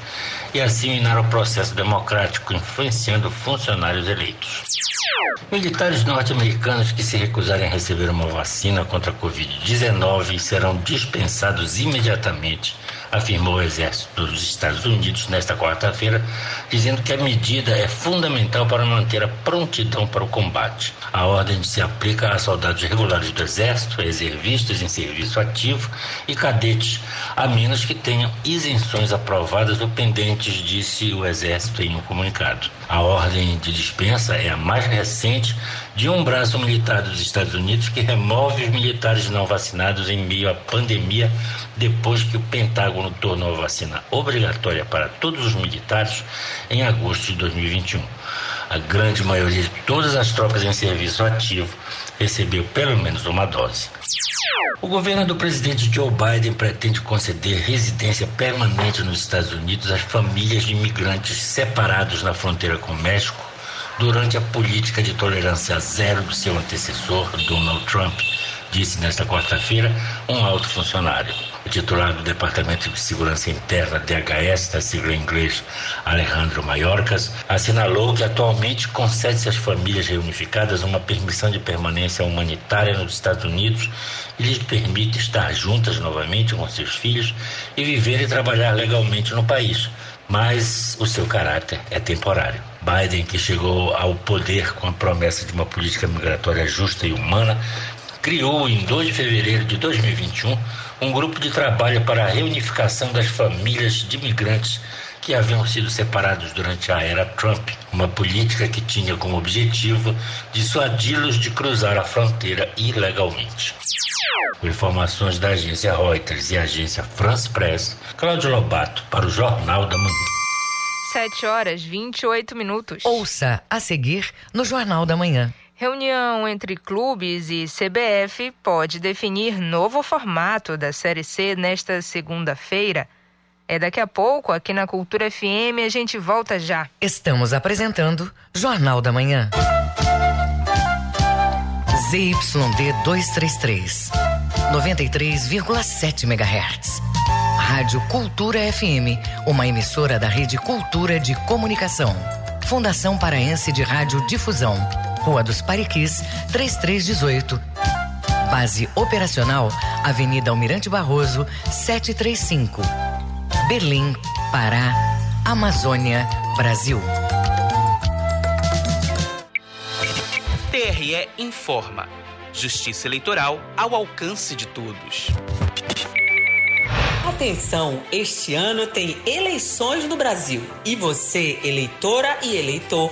e 0.53 0.61
assim 0.61 0.91
minar 0.91 1.17
o 1.17 1.23
processo 1.23 1.73
democrático, 1.73 2.53
influenciando 2.53 3.31
funcionários 3.31 4.07
eleitos. 4.07 4.63
Militares 5.51 6.03
norte-americanos 6.05 6.91
que 6.91 7.01
se 7.01 7.17
recusarem 7.17 7.67
a 7.67 7.71
receber 7.71 8.09
uma 8.09 8.27
vacina 8.27 8.85
contra 8.85 9.11
a 9.11 9.15
Covid-19 9.15 10.37
serão 10.37 10.77
dispensados 10.77 11.79
imediatamente 11.79 12.75
afirmou 13.11 13.55
o 13.55 13.61
Exército 13.61 14.25
dos 14.25 14.41
Estados 14.41 14.85
Unidos 14.85 15.27
nesta 15.27 15.55
quarta-feira, 15.55 16.23
dizendo 16.69 17.01
que 17.01 17.13
a 17.13 17.17
medida 17.17 17.71
é 17.71 17.87
fundamental 17.87 18.65
para 18.65 18.85
manter 18.85 19.23
a 19.23 19.27
prontidão 19.27 20.07
para 20.07 20.23
o 20.23 20.27
combate. 20.27 20.93
A 21.11 21.25
ordem 21.25 21.61
se 21.63 21.81
aplica 21.81 22.29
a 22.29 22.39
soldados 22.39 22.81
regulares 22.83 23.31
do 23.31 23.43
Exército, 23.43 24.01
reservistas 24.01 24.81
em 24.81 24.87
serviço 24.87 25.39
ativo 25.39 25.89
e 26.27 26.35
cadetes, 26.35 27.01
a 27.35 27.47
menos 27.47 27.83
que 27.83 27.93
tenham 27.93 28.31
isenções 28.45 29.11
aprovadas 29.11 29.81
ou 29.81 29.89
pendentes, 29.89 30.53
disse 30.53 31.13
o 31.13 31.25
Exército 31.25 31.81
em 31.81 31.95
um 31.95 32.01
comunicado. 32.01 32.69
A 32.91 32.99
ordem 32.99 33.57
de 33.59 33.71
dispensa 33.71 34.35
é 34.35 34.49
a 34.49 34.57
mais 34.57 34.85
recente 34.85 35.55
de 35.95 36.09
um 36.09 36.25
braço 36.25 36.59
militar 36.59 37.01
dos 37.01 37.21
Estados 37.21 37.53
Unidos 37.53 37.87
que 37.87 38.01
remove 38.01 38.65
os 38.65 38.69
militares 38.69 39.29
não 39.29 39.45
vacinados 39.45 40.09
em 40.09 40.25
meio 40.25 40.49
à 40.49 40.53
pandemia, 40.53 41.31
depois 41.77 42.21
que 42.21 42.35
o 42.35 42.41
Pentágono 42.41 43.09
tornou 43.21 43.55
a 43.55 43.61
vacina 43.61 44.03
obrigatória 44.11 44.83
para 44.83 45.07
todos 45.07 45.45
os 45.45 45.55
militares 45.55 46.21
em 46.69 46.83
agosto 46.83 47.27
de 47.27 47.35
2021. 47.35 48.01
A 48.69 48.77
grande 48.77 49.23
maioria 49.23 49.63
de 49.63 49.69
todas 49.87 50.13
as 50.17 50.33
tropas 50.33 50.61
em 50.61 50.73
serviço 50.73 51.23
ativo 51.23 51.73
recebeu 52.19 52.63
pelo 52.65 52.97
menos 52.97 53.25
uma 53.25 53.45
dose. 53.45 53.89
O 54.81 54.87
governo 54.87 55.25
do 55.25 55.35
presidente 55.35 55.93
Joe 55.93 56.09
Biden 56.09 56.53
pretende 56.53 57.01
conceder 57.01 57.61
residência 57.61 58.27
permanente 58.37 59.03
nos 59.03 59.19
Estados 59.19 59.53
Unidos 59.53 59.91
às 59.91 60.01
famílias 60.01 60.63
de 60.63 60.73
imigrantes 60.73 61.37
separados 61.37 62.23
na 62.23 62.33
fronteira 62.33 62.77
com 62.77 62.91
o 62.91 63.01
México 63.01 63.51
durante 63.99 64.37
a 64.37 64.41
política 64.41 65.03
de 65.03 65.13
tolerância 65.13 65.79
zero 65.79 66.23
do 66.23 66.33
seu 66.33 66.57
antecessor, 66.57 67.29
Donald 67.47 67.85
Trump, 67.85 68.19
disse 68.71 68.99
nesta 68.99 69.25
quarta-feira 69.25 69.91
um 70.27 70.43
alto 70.43 70.67
funcionário. 70.67 71.50
Titular 71.69 72.13
do 72.13 72.23
Departamento 72.23 72.89
de 72.89 72.99
Segurança 72.99 73.49
Interna, 73.49 73.99
DHS, 73.99 74.69
da 74.69 74.81
sigla 74.81 75.13
em 75.13 75.21
inglês, 75.21 75.63
Alejandro 76.03 76.61
Mayorkas, 76.63 77.31
assinalou 77.47 78.13
que 78.13 78.23
atualmente 78.23 78.87
concede-se 78.89 79.47
às 79.47 79.55
famílias 79.55 80.07
reunificadas 80.07 80.83
uma 80.83 80.99
permissão 80.99 81.49
de 81.49 81.59
permanência 81.59 82.25
humanitária 82.25 82.97
nos 82.97 83.13
Estados 83.13 83.45
Unidos 83.45 83.89
e 84.37 84.43
lhes 84.43 84.57
permite 84.57 85.19
estar 85.19 85.53
juntas 85.53 85.97
novamente 85.99 86.55
com 86.55 86.67
seus 86.67 86.95
filhos 86.95 87.33
e 87.77 87.83
viver 87.85 88.21
e 88.21 88.27
trabalhar 88.27 88.71
legalmente 88.71 89.33
no 89.33 89.43
país 89.43 89.89
mas 90.31 90.95
o 90.97 91.05
seu 91.05 91.25
caráter 91.25 91.77
é 91.89 91.99
temporário. 91.99 92.61
Biden, 92.81 93.25
que 93.25 93.37
chegou 93.37 93.93
ao 93.93 94.15
poder 94.15 94.71
com 94.75 94.87
a 94.87 94.93
promessa 94.93 95.45
de 95.45 95.51
uma 95.51 95.65
política 95.65 96.07
migratória 96.07 96.65
justa 96.65 97.05
e 97.05 97.11
humana, 97.11 97.59
criou 98.21 98.69
em 98.69 98.85
2 98.85 99.07
de 99.07 99.13
fevereiro 99.13 99.65
de 99.65 99.75
2021 99.75 100.57
um 101.01 101.11
grupo 101.11 101.39
de 101.39 101.49
trabalho 101.49 102.05
para 102.05 102.25
a 102.25 102.27
reunificação 102.27 103.11
das 103.11 103.25
famílias 103.25 103.93
de 104.07 104.17
imigrantes 104.17 104.79
que 105.19 105.33
haviam 105.33 105.65
sido 105.65 105.89
separados 105.89 106.53
durante 106.53 106.91
a 106.91 107.01
era 107.01 107.25
Trump, 107.25 107.69
uma 107.91 108.07
política 108.07 108.67
que 108.67 108.81
tinha 108.81 109.15
como 109.17 109.37
objetivo 109.37 110.15
dissuadi-los 110.53 111.39
de 111.39 111.49
cruzar 111.51 111.97
a 111.97 112.03
fronteira 112.03 112.71
ilegalmente. 112.77 113.75
Com 114.59 114.67
informações 114.67 115.39
da 115.39 115.49
agência 115.49 115.95
Reuters 115.95 116.51
e 116.51 116.57
agência 116.57 117.03
France 117.03 117.49
Press, 117.49 117.97
Cláudio 118.17 118.51
Lobato 118.51 119.03
para 119.09 119.25
o 119.25 119.29
Jornal 119.29 119.87
da 119.87 119.97
Manhã. 119.97 120.25
7 121.13 121.45
horas 121.45 121.83
28 121.83 122.55
minutos. 122.55 123.03
Ouça 123.05 123.61
a 123.69 123.79
seguir 123.79 124.31
no 124.53 124.63
Jornal 124.63 125.05
da 125.05 125.17
Manhã. 125.17 125.53
Reunião 125.81 126.47
entre 126.47 126.75
clubes 126.75 127.49
e 127.49 127.65
CBF 127.65 128.53
pode 128.61 128.99
definir 128.99 129.57
novo 129.57 130.03
formato 130.03 130.77
da 130.77 130.93
Série 130.93 131.23
C 131.23 131.55
nesta 131.55 132.03
segunda-feira. 132.03 133.07
É 133.67 133.79
daqui 133.79 133.99
a 133.99 134.05
pouco, 134.05 134.51
aqui 134.51 134.73
na 134.73 134.85
Cultura 134.85 135.31
FM, 135.31 135.81
a 135.83 135.89
gente 135.89 136.19
volta 136.19 136.59
já. 136.59 136.87
Estamos 137.01 137.51
apresentando 137.51 138.31
Jornal 138.53 139.01
da 139.01 139.11
Manhã. 139.11 139.49
ZYD 142.11 142.93
233, 143.03 144.11
93,7 144.71 146.25
MHz. 146.25 147.01
Rádio 147.57 147.99
Cultura 148.07 148.59
FM, 148.71 149.17
uma 149.47 149.65
emissora 149.65 150.19
da 150.19 150.27
Rede 150.27 150.59
Cultura 150.59 151.19
de 151.19 151.33
Comunicação. 151.47 152.15
Fundação 152.67 153.17
Paraense 153.17 153.71
de 153.71 153.81
Rádio 153.81 154.23
Difusão. 154.27 154.77
Rua 155.21 155.43
dos 155.43 155.61
Pariquis, 155.61 156.23
3318. 156.51 157.61
Base 158.49 158.89
operacional, 158.95 159.69
Avenida 160.03 160.49
Almirante 160.49 160.89
Barroso, 160.89 161.45
735. 161.71 162.81
Berlim, 163.67 164.13
Pará, 164.51 164.93
Amazônia, 165.45 166.27
Brasil. 166.57 166.99
TRE 170.71 171.29
informa. 171.37 172.09
Justiça 172.51 173.07
Eleitoral 173.07 173.61
ao 173.77 173.95
alcance 173.95 174.55
de 174.55 174.67
todos. 174.67 175.27
Atenção, 177.27 178.03
este 178.11 178.53
ano 178.53 178.87
tem 178.87 179.17
eleições 179.25 180.07
no 180.07 180.15
Brasil 180.15 180.61
e 180.83 180.95
você, 180.95 181.59
eleitora 181.63 182.37
e 182.43 182.55
eleitor, 182.55 183.11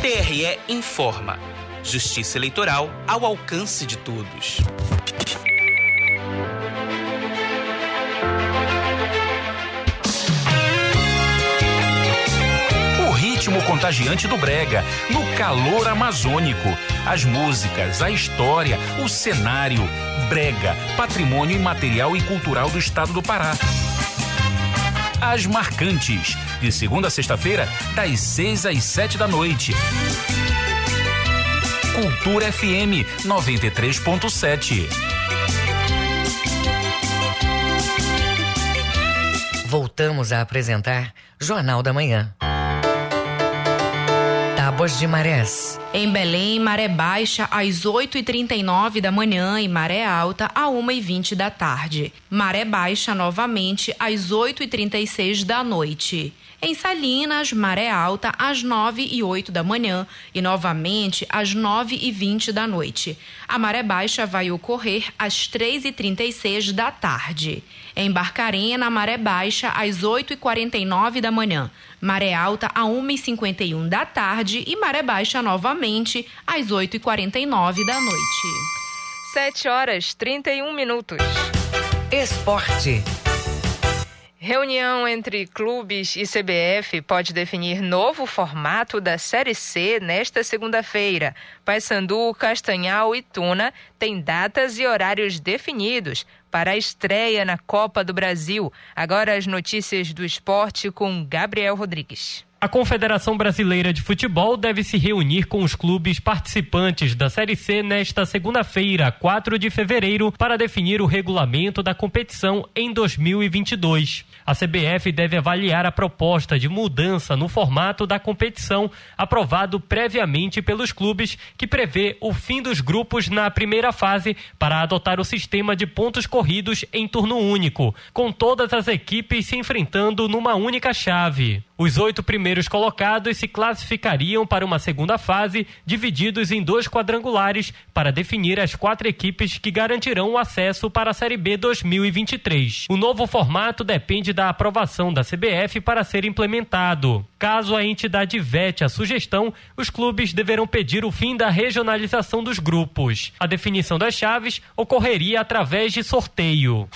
TRE 0.00 0.58
informa. 0.68 1.38
Justiça 1.82 2.38
Eleitoral 2.38 2.90
ao 3.06 3.24
alcance 3.24 3.86
de 3.86 3.96
todos. 3.96 4.58
O 13.06 13.12
ritmo 13.12 13.62
contagiante 13.62 14.26
do 14.26 14.36
Brega, 14.36 14.84
no 15.10 15.36
calor 15.36 15.88
amazônico. 15.88 16.68
As 17.06 17.24
músicas, 17.24 18.02
a 18.02 18.10
história, 18.10 18.78
o 19.02 19.08
cenário. 19.08 19.82
Brega, 20.28 20.76
patrimônio 20.96 21.56
imaterial 21.56 22.16
e 22.16 22.22
cultural 22.22 22.70
do 22.70 22.78
estado 22.78 23.12
do 23.12 23.22
Pará. 23.22 23.54
As 25.26 25.46
Marcantes, 25.46 26.36
de 26.60 26.70
segunda 26.70 27.08
a 27.08 27.10
sexta-feira, 27.10 27.66
das 27.94 28.20
seis 28.20 28.66
às 28.66 28.84
sete 28.84 29.16
da 29.16 29.26
noite. 29.26 29.72
Cultura 31.94 32.52
FM 32.52 33.08
93.7. 33.24 34.86
Voltamos 39.66 40.30
a 40.30 40.42
apresentar 40.42 41.14
Jornal 41.40 41.82
da 41.82 41.94
Manhã. 41.94 42.34
Tábuas 44.84 44.98
de 44.98 45.06
marés. 45.06 45.80
Em 45.94 46.12
Belém, 46.12 46.60
maré 46.60 46.88
baixa 46.88 47.48
às 47.50 47.86
8h39 47.86 49.00
da 49.00 49.10
manhã 49.10 49.58
e 49.58 49.66
maré 49.66 50.04
alta 50.04 50.50
a 50.54 50.66
1h20 50.66 51.34
da 51.34 51.50
tarde. 51.50 52.12
Maré 52.28 52.66
baixa 52.66 53.14
novamente 53.14 53.96
às 53.98 54.30
8h36 54.30 55.42
da 55.42 55.64
noite. 55.64 56.34
Em 56.60 56.74
Salinas, 56.74 57.50
maré 57.52 57.90
alta 57.90 58.34
às 58.38 58.62
9 58.62 59.08
e 59.10 59.22
8 59.22 59.50
da 59.50 59.62
manhã 59.62 60.06
e 60.34 60.42
novamente 60.42 61.26
às 61.30 61.54
9 61.54 61.98
e 62.00 62.10
20 62.10 62.52
da 62.52 62.66
noite. 62.66 63.16
A 63.48 63.58
maré 63.58 63.82
baixa 63.82 64.26
vai 64.26 64.50
ocorrer 64.50 65.10
às 65.18 65.46
3 65.46 65.86
e 65.86 65.92
36 65.92 66.72
da 66.72 66.90
tarde. 66.90 67.62
Em 67.96 68.10
Barcarena, 68.10 68.90
maré 68.90 69.16
baixa 69.16 69.68
às 69.70 70.02
8 70.02 70.32
e 70.32 70.36
49 70.36 71.20
da 71.20 71.30
manhã. 71.30 71.70
Maré 72.00 72.34
alta 72.34 72.68
a 72.74 72.84
1 72.84 73.10
e 73.10 73.18
51 73.18 73.88
da 73.88 74.04
tarde 74.04 74.64
e 74.66 74.76
maré 74.76 75.02
baixa 75.02 75.40
novamente 75.40 76.26
às 76.46 76.72
8 76.72 76.96
e 76.96 76.98
49 76.98 77.86
da 77.86 78.00
noite. 78.00 78.48
7 79.32 79.68
horas 79.68 80.14
31 80.14 80.72
minutos. 80.74 81.18
Esporte. 82.10 83.02
Reunião 84.46 85.08
entre 85.08 85.46
clubes 85.46 86.16
e 86.16 86.24
CBF 86.24 87.00
pode 87.00 87.32
definir 87.32 87.80
novo 87.80 88.26
formato 88.26 89.00
da 89.00 89.16
Série 89.16 89.54
C 89.54 89.98
nesta 89.98 90.44
segunda-feira. 90.44 91.34
Paysandu, 91.64 92.34
Castanhal 92.34 93.16
e 93.16 93.22
Tuna 93.22 93.72
têm 93.98 94.20
datas 94.20 94.78
e 94.78 94.86
horários 94.86 95.40
definidos 95.40 96.26
para 96.50 96.72
a 96.72 96.76
estreia 96.76 97.42
na 97.42 97.56
Copa 97.56 98.04
do 98.04 98.12
Brasil. 98.12 98.70
Agora 98.94 99.34
as 99.34 99.46
notícias 99.46 100.12
do 100.12 100.22
esporte 100.22 100.90
com 100.90 101.24
Gabriel 101.24 101.74
Rodrigues. 101.74 102.44
A 102.64 102.68
Confederação 102.68 103.36
Brasileira 103.36 103.92
de 103.92 104.00
Futebol 104.00 104.56
deve 104.56 104.82
se 104.82 104.96
reunir 104.96 105.44
com 105.44 105.62
os 105.62 105.74
clubes 105.74 106.18
participantes 106.18 107.14
da 107.14 107.28
Série 107.28 107.54
C 107.54 107.82
nesta 107.82 108.24
segunda-feira, 108.24 109.12
4 109.12 109.58
de 109.58 109.68
fevereiro, 109.68 110.32
para 110.32 110.56
definir 110.56 111.02
o 111.02 111.06
regulamento 111.06 111.82
da 111.82 111.94
competição 111.94 112.66
em 112.74 112.90
2022. 112.90 114.24
A 114.46 114.54
CBF 114.54 115.12
deve 115.12 115.36
avaliar 115.36 115.84
a 115.84 115.92
proposta 115.92 116.58
de 116.58 116.66
mudança 116.66 117.36
no 117.36 117.48
formato 117.48 118.06
da 118.06 118.18
competição 118.18 118.90
aprovado 119.14 119.78
previamente 119.78 120.62
pelos 120.62 120.90
clubes, 120.90 121.36
que 121.58 121.66
prevê 121.66 122.16
o 122.18 122.32
fim 122.32 122.62
dos 122.62 122.80
grupos 122.80 123.28
na 123.28 123.50
primeira 123.50 123.92
fase 123.92 124.34
para 124.58 124.80
adotar 124.80 125.20
o 125.20 125.24
sistema 125.24 125.76
de 125.76 125.86
pontos 125.86 126.26
corridos 126.26 126.82
em 126.94 127.06
turno 127.06 127.36
único, 127.36 127.94
com 128.10 128.32
todas 128.32 128.72
as 128.72 128.88
equipes 128.88 129.48
se 129.48 129.56
enfrentando 129.56 130.26
numa 130.28 130.54
única 130.54 130.94
chave. 130.94 131.62
Os 131.76 131.98
oito 131.98 132.22
primeiros 132.22 132.53
colocados 132.68 133.36
se 133.36 133.48
classificariam 133.48 134.46
para 134.46 134.64
uma 134.64 134.78
segunda 134.78 135.18
fase, 135.18 135.66
divididos 135.84 136.50
em 136.50 136.62
dois 136.62 136.86
quadrangulares, 136.86 137.72
para 137.92 138.12
definir 138.12 138.60
as 138.60 138.74
quatro 138.74 139.08
equipes 139.08 139.58
que 139.58 139.70
garantirão 139.70 140.30
o 140.30 140.38
acesso 140.38 140.90
para 140.90 141.10
a 141.10 141.14
Série 141.14 141.36
B 141.36 141.56
2023. 141.56 142.86
O 142.88 142.96
novo 142.96 143.26
formato 143.26 143.82
depende 143.82 144.32
da 144.32 144.48
aprovação 144.48 145.12
da 145.12 145.22
CBF 145.22 145.80
para 145.80 146.04
ser 146.04 146.24
implementado. 146.24 147.26
Caso 147.38 147.74
a 147.74 147.84
entidade 147.84 148.38
vete 148.38 148.84
a 148.84 148.88
sugestão, 148.88 149.52
os 149.76 149.90
clubes 149.90 150.32
deverão 150.32 150.66
pedir 150.66 151.04
o 151.04 151.10
fim 151.10 151.36
da 151.36 151.50
regionalização 151.50 152.42
dos 152.42 152.58
grupos. 152.58 153.32
A 153.38 153.46
definição 153.46 153.98
das 153.98 154.14
chaves 154.14 154.62
ocorreria 154.76 155.40
através 155.40 155.92
de 155.92 156.02
sorteio. 156.02 156.88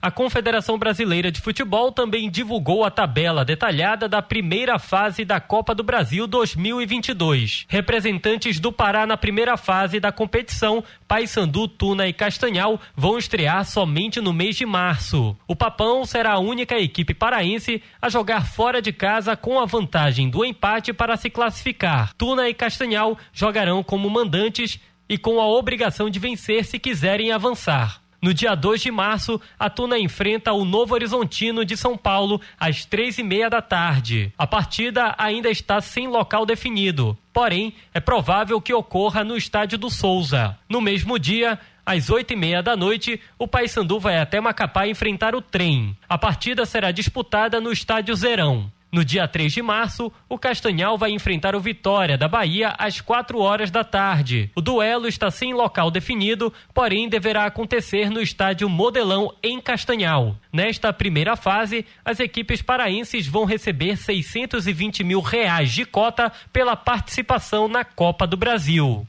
A 0.00 0.10
Confederação 0.10 0.78
Brasileira 0.78 1.32
de 1.32 1.40
Futebol 1.40 1.90
também 1.90 2.30
divulgou 2.30 2.84
a 2.84 2.90
tabela 2.90 3.44
detalhada 3.44 4.06
da 4.06 4.20
primeira 4.20 4.63
fase 4.78 5.24
da 5.24 5.38
Copa 5.38 5.74
do 5.74 5.82
Brasil 5.82 6.26
2022. 6.26 7.66
Representantes 7.68 8.58
do 8.58 8.72
Pará 8.72 9.06
na 9.06 9.16
primeira 9.16 9.56
fase 9.58 10.00
da 10.00 10.10
competição, 10.10 10.82
Paysandu, 11.06 11.68
Tuna 11.68 12.08
e 12.08 12.12
Castanhal 12.12 12.80
vão 12.96 13.18
estrear 13.18 13.64
somente 13.66 14.20
no 14.20 14.32
mês 14.32 14.56
de 14.56 14.64
março. 14.64 15.36
O 15.46 15.54
Papão 15.54 16.06
será 16.06 16.32
a 16.32 16.38
única 16.38 16.78
equipe 16.78 17.12
paraense 17.12 17.82
a 18.00 18.08
jogar 18.08 18.46
fora 18.46 18.80
de 18.80 18.92
casa 18.92 19.36
com 19.36 19.60
a 19.60 19.66
vantagem 19.66 20.30
do 20.30 20.44
empate 20.44 20.92
para 20.92 21.16
se 21.16 21.28
classificar. 21.28 22.14
Tuna 22.14 22.48
e 22.48 22.54
Castanhal 22.54 23.18
jogarão 23.32 23.82
como 23.82 24.08
mandantes 24.08 24.80
e 25.08 25.18
com 25.18 25.40
a 25.40 25.46
obrigação 25.46 26.08
de 26.08 26.18
vencer 26.18 26.64
se 26.64 26.78
quiserem 26.78 27.30
avançar. 27.30 28.03
No 28.24 28.32
dia 28.32 28.54
2 28.54 28.80
de 28.80 28.90
março, 28.90 29.38
a 29.58 29.68
Tuna 29.68 29.98
enfrenta 29.98 30.50
o 30.50 30.64
Novo 30.64 30.94
Horizontino 30.94 31.62
de 31.62 31.76
São 31.76 31.94
Paulo 31.94 32.40
às 32.58 32.86
três 32.86 33.18
e 33.18 33.22
meia 33.22 33.50
da 33.50 33.60
tarde. 33.60 34.32
A 34.38 34.46
partida 34.46 35.14
ainda 35.18 35.50
está 35.50 35.78
sem 35.82 36.08
local 36.08 36.46
definido, 36.46 37.14
porém 37.34 37.74
é 37.92 38.00
provável 38.00 38.62
que 38.62 38.72
ocorra 38.72 39.22
no 39.22 39.36
estádio 39.36 39.76
do 39.76 39.90
Souza. 39.90 40.56
No 40.66 40.80
mesmo 40.80 41.18
dia, 41.18 41.60
às 41.84 42.08
oito 42.08 42.32
e 42.32 42.36
meia 42.36 42.62
da 42.62 42.74
noite, 42.74 43.20
o 43.38 43.46
Paysandu 43.46 44.00
vai 44.00 44.18
até 44.18 44.40
Macapá 44.40 44.88
enfrentar 44.88 45.34
o 45.34 45.42
trem. 45.42 45.94
A 46.08 46.16
partida 46.16 46.64
será 46.64 46.90
disputada 46.90 47.60
no 47.60 47.70
estádio 47.70 48.16
Zerão. 48.16 48.72
No 48.94 49.04
dia 49.04 49.26
3 49.26 49.52
de 49.52 49.60
março, 49.60 50.12
o 50.28 50.38
Castanhal 50.38 50.96
vai 50.96 51.10
enfrentar 51.10 51.56
o 51.56 51.60
Vitória 51.60 52.16
da 52.16 52.28
Bahia 52.28 52.76
às 52.78 53.00
4 53.00 53.40
horas 53.40 53.68
da 53.68 53.82
tarde. 53.82 54.52
O 54.54 54.60
duelo 54.60 55.08
está 55.08 55.32
sem 55.32 55.52
local 55.52 55.90
definido, 55.90 56.52
porém 56.72 57.08
deverá 57.08 57.44
acontecer 57.44 58.08
no 58.08 58.20
estádio 58.20 58.68
Modelão 58.68 59.34
em 59.42 59.60
Castanhal. 59.60 60.36
Nesta 60.52 60.92
primeira 60.92 61.34
fase, 61.34 61.84
as 62.04 62.20
equipes 62.20 62.62
paraenses 62.62 63.26
vão 63.26 63.44
receber 63.44 63.96
620 63.96 65.02
mil 65.02 65.20
reais 65.20 65.72
de 65.72 65.84
cota 65.84 66.30
pela 66.52 66.76
participação 66.76 67.66
na 67.66 67.84
Copa 67.84 68.28
do 68.28 68.36
Brasil. 68.36 69.04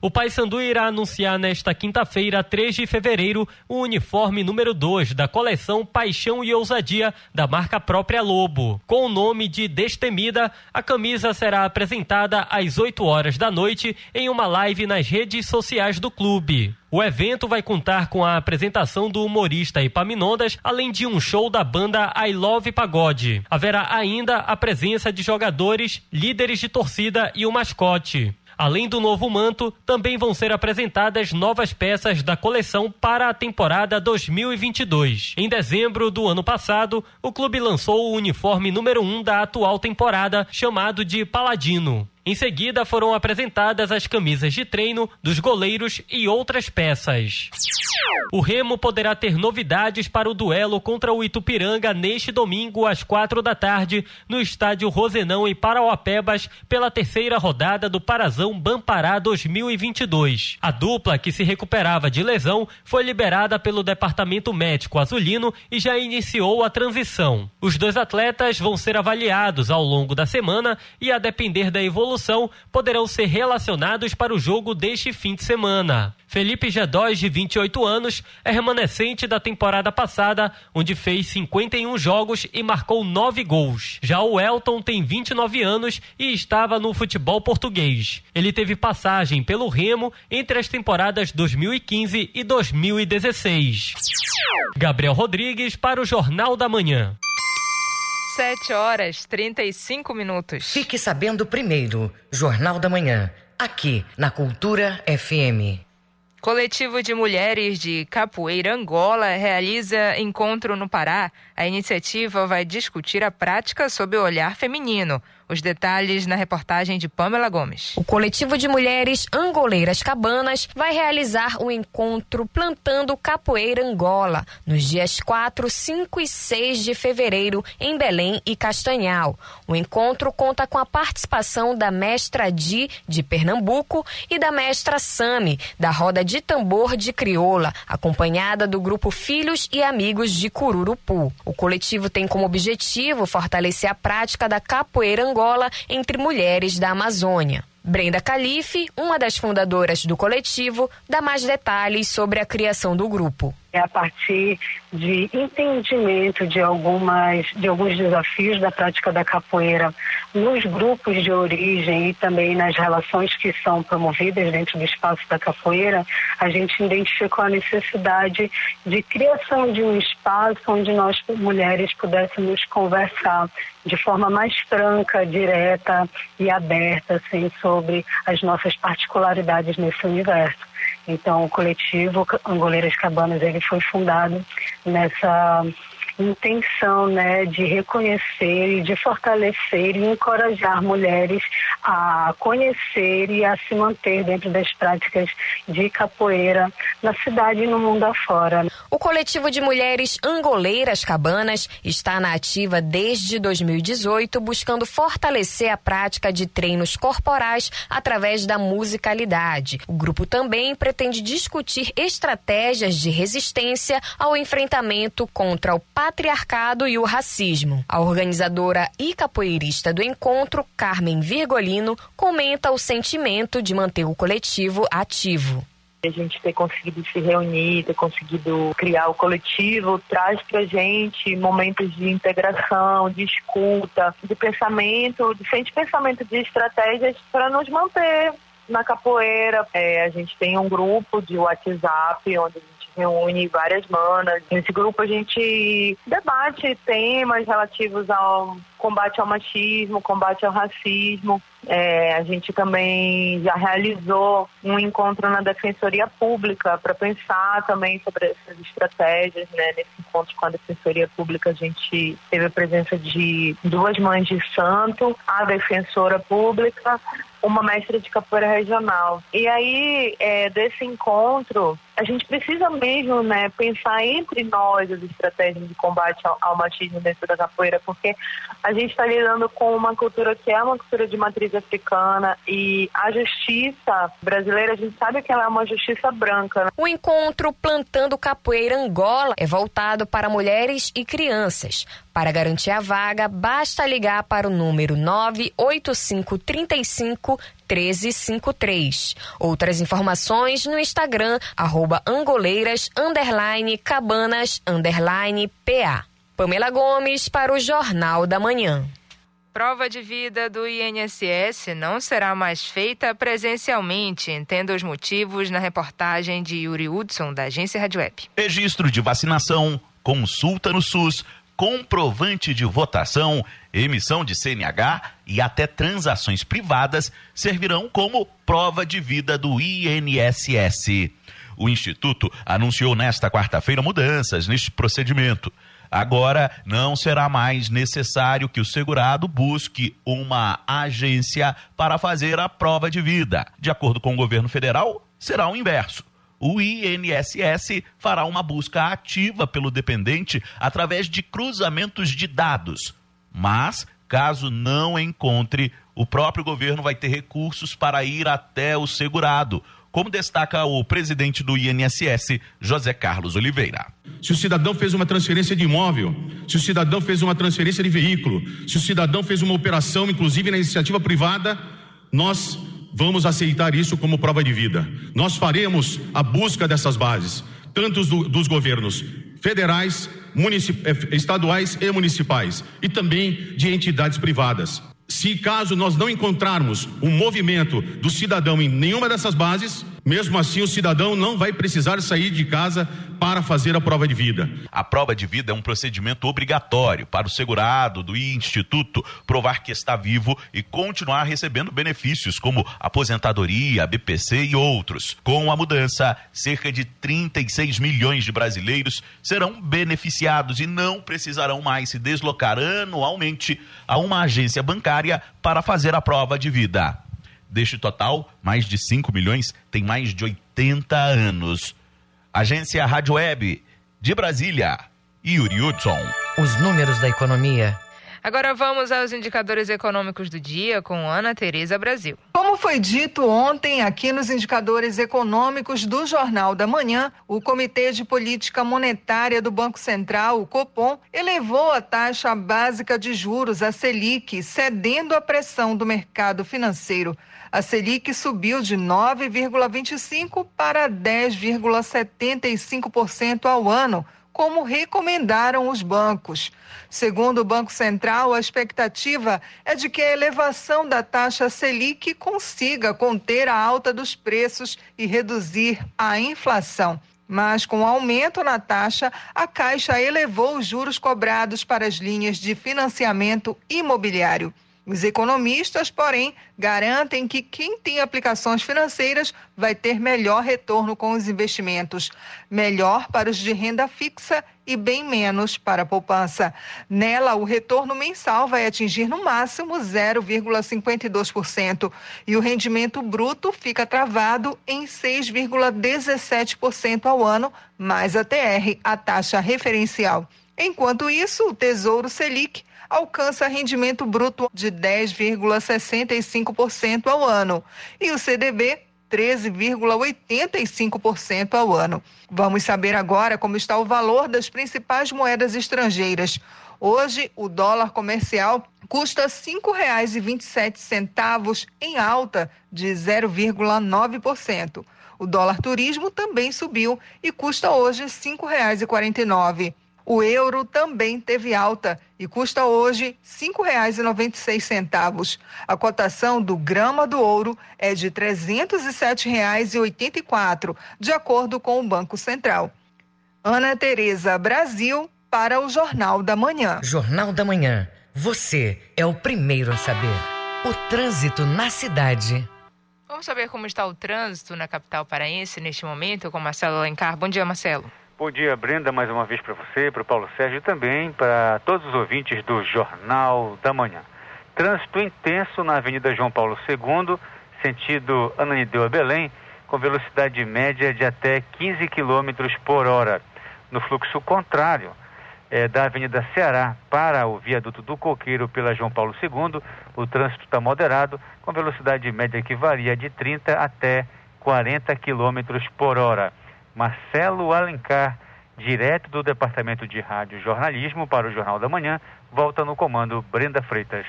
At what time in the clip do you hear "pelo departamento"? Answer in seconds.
63.56-64.52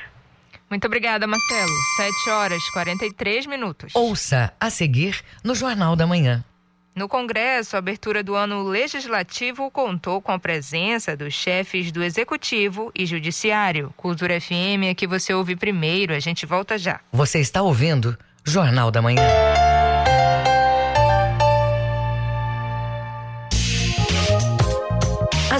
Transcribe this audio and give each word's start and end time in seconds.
Muito 0.69 0.85
obrigada, 0.85 1.25
Marcelo. 1.25 1.71
7 1.95 2.29
horas 2.29 2.61
e 2.61 2.71
43 2.73 3.45
minutos. 3.45 3.95
Ouça 3.95 4.53
a 4.59 4.69
seguir 4.69 5.21
no 5.43 5.55
Jornal 5.55 5.95
da 5.95 6.05
Manhã. 6.05 6.43
No 6.93 7.07
Congresso, 7.07 7.75
a 7.75 7.79
abertura 7.79 8.21
do 8.23 8.35
ano 8.35 8.63
legislativo 8.63 9.71
contou 9.71 10.21
com 10.21 10.31
a 10.31 10.39
presença 10.39 11.15
dos 11.15 11.33
chefes 11.33 11.91
do 11.91 12.03
Executivo 12.03 12.91
e 12.93 13.05
Judiciário. 13.05 13.93
Cultura 13.95 14.41
FM 14.41 14.89
é 14.89 14.95
que 14.95 15.07
você 15.07 15.33
ouve 15.33 15.55
primeiro, 15.55 16.13
a 16.13 16.19
gente 16.19 16.45
volta 16.45 16.77
já. 16.77 16.99
Você 17.13 17.39
está 17.39 17.61
ouvindo 17.61 18.17
Jornal 18.43 18.89
da 18.89 19.01
Manhã. 19.01 19.21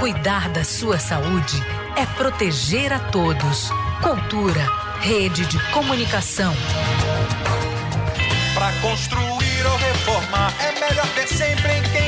Cuidar 0.00 0.48
da 0.48 0.64
sua 0.64 0.98
saúde 0.98 1.62
é 1.94 2.06
proteger 2.16 2.90
a 2.90 2.98
todos. 2.98 3.68
Cultura, 4.02 4.66
rede 4.98 5.44
de 5.44 5.58
comunicação. 5.72 6.54
Para 8.54 8.72
construir 8.80 9.66
ou 9.66 9.76
reformar, 9.76 10.54
é 10.58 10.72
melhor 10.80 11.06
ter 11.14 11.28
sempre 11.28 11.76
em 11.76 11.82
quem 11.82 11.99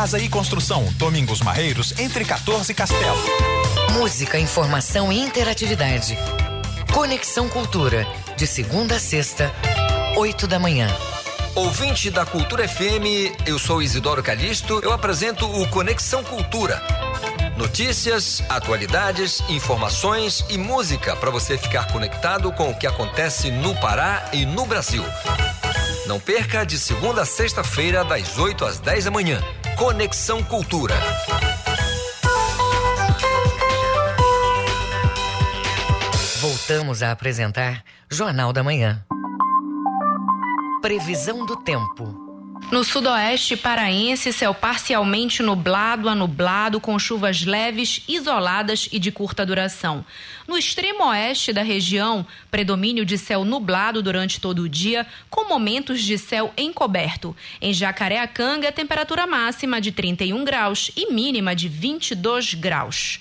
Casa 0.00 0.18
e 0.18 0.30
Construção, 0.30 0.82
Domingos 0.96 1.42
Marreiros, 1.42 1.92
entre 1.98 2.24
14 2.24 2.72
e 2.72 2.74
Castelo. 2.74 3.22
Música, 3.92 4.38
informação 4.38 5.12
e 5.12 5.20
interatividade. 5.20 6.16
Conexão 6.90 7.50
Cultura, 7.50 8.06
de 8.34 8.46
segunda 8.46 8.96
a 8.96 8.98
sexta, 8.98 9.52
oito 10.16 10.46
da 10.46 10.58
manhã. 10.58 10.88
Ouvinte 11.54 12.10
da 12.10 12.24
Cultura 12.24 12.66
FM, 12.66 13.44
eu 13.44 13.58
sou 13.58 13.82
Isidoro 13.82 14.22
Calixto, 14.22 14.80
eu 14.82 14.90
apresento 14.90 15.44
o 15.44 15.68
Conexão 15.68 16.24
Cultura. 16.24 16.82
Notícias, 17.58 18.42
atualidades, 18.48 19.42
informações 19.50 20.42
e 20.48 20.56
música 20.56 21.14
para 21.14 21.30
você 21.30 21.58
ficar 21.58 21.92
conectado 21.92 22.50
com 22.52 22.70
o 22.70 22.74
que 22.74 22.86
acontece 22.86 23.50
no 23.50 23.78
Pará 23.78 24.30
e 24.32 24.46
no 24.46 24.64
Brasil. 24.64 25.04
Não 26.06 26.18
perca 26.18 26.64
de 26.64 26.78
segunda 26.78 27.20
a 27.20 27.26
sexta-feira, 27.26 28.02
das 28.02 28.38
8 28.38 28.64
às 28.64 28.78
10 28.80 29.04
da 29.04 29.10
manhã. 29.10 29.44
Conexão 29.80 30.44
Cultura. 30.44 30.94
Voltamos 36.38 37.02
a 37.02 37.10
apresentar 37.10 37.82
Jornal 38.10 38.52
da 38.52 38.62
Manhã. 38.62 39.02
Previsão 40.82 41.46
do 41.46 41.56
tempo. 41.56 42.29
No 42.70 42.84
sudoeste 42.84 43.56
paraense, 43.56 44.32
céu 44.32 44.54
parcialmente 44.54 45.42
nublado 45.42 46.08
a 46.08 46.14
nublado, 46.14 46.80
com 46.80 46.96
chuvas 47.00 47.44
leves, 47.44 48.00
isoladas 48.06 48.88
e 48.92 49.00
de 49.00 49.10
curta 49.10 49.44
duração. 49.44 50.04
No 50.46 50.56
extremo 50.56 51.08
oeste 51.08 51.52
da 51.52 51.62
região, 51.62 52.24
predomínio 52.48 53.04
de 53.04 53.18
céu 53.18 53.44
nublado 53.44 54.00
durante 54.00 54.40
todo 54.40 54.60
o 54.60 54.68
dia, 54.68 55.04
com 55.28 55.48
momentos 55.48 56.00
de 56.00 56.16
céu 56.16 56.54
encoberto. 56.56 57.34
Em 57.60 57.74
Jacareacanga, 57.74 58.70
temperatura 58.70 59.26
máxima 59.26 59.80
de 59.80 59.90
31 59.90 60.44
graus 60.44 60.92
e 60.96 61.12
mínima 61.12 61.56
de 61.56 61.68
22 61.68 62.54
graus. 62.54 63.18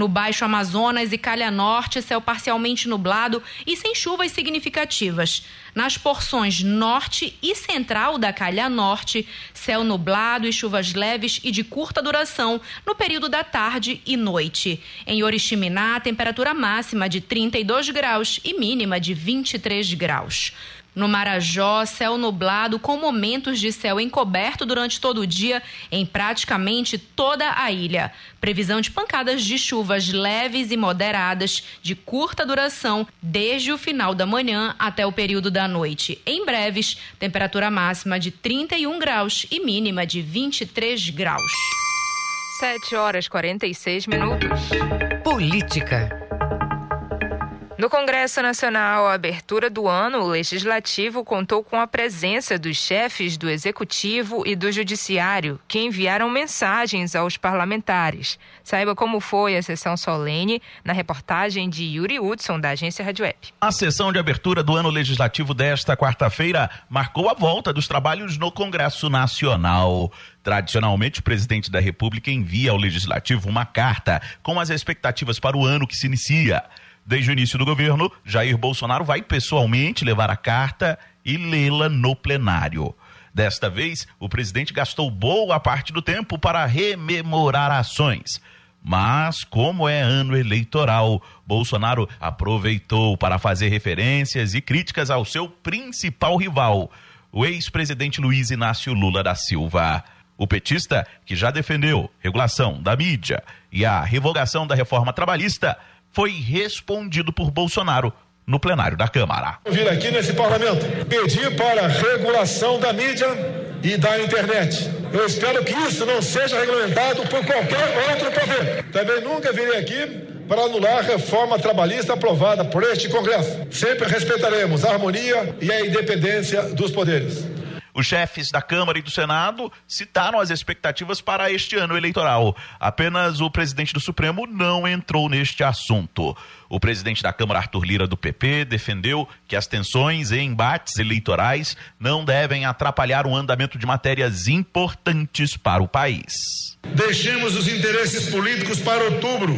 No 0.00 0.08
Baixo 0.08 0.46
Amazonas 0.46 1.12
e 1.12 1.18
Calha 1.18 1.50
Norte, 1.50 2.00
céu 2.00 2.22
parcialmente 2.22 2.88
nublado 2.88 3.42
e 3.66 3.76
sem 3.76 3.94
chuvas 3.94 4.32
significativas. 4.32 5.44
Nas 5.74 5.98
porções 5.98 6.62
norte 6.62 7.36
e 7.42 7.54
central 7.54 8.16
da 8.16 8.32
Calha 8.32 8.70
Norte, 8.70 9.28
céu 9.52 9.84
nublado 9.84 10.46
e 10.46 10.52
chuvas 10.54 10.94
leves 10.94 11.38
e 11.44 11.50
de 11.50 11.62
curta 11.62 12.00
duração 12.00 12.58
no 12.86 12.94
período 12.94 13.28
da 13.28 13.44
tarde 13.44 14.00
e 14.06 14.16
noite. 14.16 14.82
Em 15.06 15.22
Oriximiná, 15.22 16.00
temperatura 16.00 16.54
máxima 16.54 17.06
de 17.06 17.20
32 17.20 17.90
graus 17.90 18.40
e 18.42 18.58
mínima 18.58 18.98
de 18.98 19.12
23 19.12 19.92
graus. 19.92 20.54
No 20.94 21.08
Marajó, 21.08 21.84
céu 21.84 22.18
nublado 22.18 22.78
com 22.78 22.96
momentos 22.96 23.60
de 23.60 23.72
céu 23.72 24.00
encoberto 24.00 24.66
durante 24.66 25.00
todo 25.00 25.20
o 25.20 25.26
dia 25.26 25.62
em 25.90 26.04
praticamente 26.04 26.98
toda 26.98 27.54
a 27.56 27.70
ilha. 27.70 28.12
Previsão 28.40 28.80
de 28.80 28.90
pancadas 28.90 29.42
de 29.42 29.58
chuvas 29.58 30.08
leves 30.08 30.70
e 30.70 30.76
moderadas 30.76 31.62
de 31.82 31.94
curta 31.94 32.44
duração 32.44 33.06
desde 33.22 33.72
o 33.72 33.78
final 33.78 34.14
da 34.14 34.26
manhã 34.26 34.74
até 34.78 35.06
o 35.06 35.12
período 35.12 35.50
da 35.50 35.68
noite. 35.68 36.20
Em 36.26 36.44
breves, 36.44 36.98
temperatura 37.18 37.70
máxima 37.70 38.18
de 38.18 38.30
31 38.30 38.98
graus 38.98 39.46
e 39.50 39.64
mínima 39.64 40.06
de 40.06 40.20
23 40.20 41.10
graus. 41.10 41.52
7 42.58 42.96
horas 42.96 43.28
46 43.28 44.06
minutos. 44.06 44.60
Política. 45.24 46.29
No 47.80 47.88
Congresso 47.88 48.42
Nacional, 48.42 49.06
a 49.06 49.14
abertura 49.14 49.70
do 49.70 49.88
ano 49.88 50.26
legislativo 50.26 51.24
contou 51.24 51.64
com 51.64 51.80
a 51.80 51.86
presença 51.86 52.58
dos 52.58 52.76
chefes 52.76 53.38
do 53.38 53.48
Executivo 53.48 54.46
e 54.46 54.54
do 54.54 54.70
Judiciário, 54.70 55.58
que 55.66 55.78
enviaram 55.78 56.28
mensagens 56.28 57.16
aos 57.16 57.38
parlamentares. 57.38 58.38
Saiba 58.62 58.94
como 58.94 59.18
foi 59.18 59.56
a 59.56 59.62
sessão 59.62 59.96
solene 59.96 60.60
na 60.84 60.92
reportagem 60.92 61.70
de 61.70 61.82
Yuri 61.84 62.20
Hudson, 62.20 62.60
da 62.60 62.68
agência 62.68 63.02
Rádio 63.02 63.24
Web. 63.24 63.38
A 63.58 63.72
sessão 63.72 64.12
de 64.12 64.18
abertura 64.18 64.62
do 64.62 64.76
ano 64.76 64.90
legislativo 64.90 65.54
desta 65.54 65.96
quarta-feira 65.96 66.68
marcou 66.86 67.30
a 67.30 67.34
volta 67.34 67.72
dos 67.72 67.88
trabalhos 67.88 68.36
no 68.36 68.52
Congresso 68.52 69.08
Nacional. 69.08 70.12
Tradicionalmente, 70.42 71.20
o 71.20 71.22
presidente 71.22 71.70
da 71.70 71.80
República 71.80 72.30
envia 72.30 72.72
ao 72.72 72.76
Legislativo 72.76 73.48
uma 73.48 73.64
carta 73.64 74.20
com 74.42 74.60
as 74.60 74.68
expectativas 74.68 75.40
para 75.40 75.56
o 75.56 75.64
ano 75.64 75.86
que 75.86 75.96
se 75.96 76.06
inicia. 76.06 76.62
Desde 77.04 77.30
o 77.30 77.32
início 77.32 77.58
do 77.58 77.64
governo, 77.64 78.10
Jair 78.24 78.56
Bolsonaro 78.56 79.04
vai 79.04 79.22
pessoalmente 79.22 80.04
levar 80.04 80.30
a 80.30 80.36
carta 80.36 80.98
e 81.24 81.36
lê-la 81.36 81.88
no 81.88 82.14
plenário. 82.14 82.94
Desta 83.32 83.70
vez, 83.70 84.06
o 84.18 84.28
presidente 84.28 84.72
gastou 84.72 85.10
boa 85.10 85.58
parte 85.60 85.92
do 85.92 86.02
tempo 86.02 86.38
para 86.38 86.64
rememorar 86.66 87.70
ações. 87.70 88.40
Mas, 88.82 89.44
como 89.44 89.88
é 89.88 90.00
ano 90.00 90.36
eleitoral, 90.36 91.22
Bolsonaro 91.46 92.08
aproveitou 92.18 93.16
para 93.16 93.38
fazer 93.38 93.68
referências 93.68 94.54
e 94.54 94.60
críticas 94.60 95.10
ao 95.10 95.24
seu 95.24 95.48
principal 95.48 96.36
rival, 96.36 96.90
o 97.30 97.44
ex-presidente 97.44 98.20
Luiz 98.20 98.50
Inácio 98.50 98.92
Lula 98.92 99.22
da 99.22 99.34
Silva. 99.34 100.02
O 100.36 100.46
petista, 100.46 101.06
que 101.26 101.36
já 101.36 101.50
defendeu 101.50 102.10
regulação 102.18 102.82
da 102.82 102.96
mídia 102.96 103.44
e 103.70 103.84
a 103.84 104.00
revogação 104.00 104.66
da 104.66 104.74
reforma 104.74 105.12
trabalhista, 105.12 105.76
foi 106.12 106.30
respondido 106.30 107.32
por 107.32 107.50
Bolsonaro 107.50 108.12
no 108.46 108.58
plenário 108.58 108.96
da 108.96 109.06
Câmara. 109.08 109.58
Vir 109.68 109.88
aqui 109.88 110.10
nesse 110.10 110.32
parlamento 110.32 110.84
pedir 111.06 111.54
para 111.56 111.86
regulação 111.86 112.80
da 112.80 112.92
mídia 112.92 113.28
e 113.82 113.96
da 113.96 114.20
internet. 114.20 114.90
Eu 115.12 115.26
espero 115.26 115.64
que 115.64 115.72
isso 115.72 116.04
não 116.04 116.20
seja 116.20 116.58
regulamentado 116.58 117.22
por 117.22 117.44
qualquer 117.44 118.10
outro 118.10 118.30
poder. 118.32 118.84
Também 118.92 119.20
nunca 119.20 119.52
virei 119.52 119.78
aqui 119.78 120.30
para 120.48 120.62
anular 120.62 120.98
a 120.98 121.02
reforma 121.02 121.58
trabalhista 121.58 122.14
aprovada 122.14 122.64
por 122.64 122.82
este 122.82 123.08
Congresso. 123.08 123.56
Sempre 123.70 124.08
respeitaremos 124.08 124.84
a 124.84 124.90
harmonia 124.90 125.54
e 125.60 125.70
a 125.70 125.86
independência 125.86 126.62
dos 126.62 126.90
poderes. 126.90 127.44
Os 128.00 128.06
chefes 128.06 128.50
da 128.50 128.62
Câmara 128.62 128.98
e 128.98 129.02
do 129.02 129.10
Senado 129.10 129.70
citaram 129.86 130.40
as 130.40 130.48
expectativas 130.48 131.20
para 131.20 131.52
este 131.52 131.76
ano 131.76 131.94
eleitoral. 131.94 132.56
Apenas 132.80 133.42
o 133.42 133.50
presidente 133.50 133.92
do 133.92 134.00
Supremo 134.00 134.46
não 134.46 134.88
entrou 134.88 135.28
neste 135.28 135.62
assunto. 135.62 136.34
O 136.70 136.80
presidente 136.80 137.22
da 137.22 137.30
Câmara, 137.30 137.58
Arthur 137.58 137.84
Lira, 137.84 138.06
do 138.06 138.16
PP, 138.16 138.64
defendeu 138.64 139.28
que 139.46 139.54
as 139.54 139.66
tensões 139.66 140.30
e 140.30 140.38
embates 140.38 140.96
eleitorais 140.96 141.76
não 141.98 142.24
devem 142.24 142.64
atrapalhar 142.64 143.26
o 143.26 143.36
andamento 143.36 143.76
de 143.76 143.84
matérias 143.84 144.48
importantes 144.48 145.54
para 145.54 145.82
o 145.82 145.88
país. 145.88 146.32
Deixemos 146.94 147.54
os 147.54 147.68
interesses 147.68 148.30
políticos 148.30 148.80
para 148.80 149.04
outubro 149.04 149.54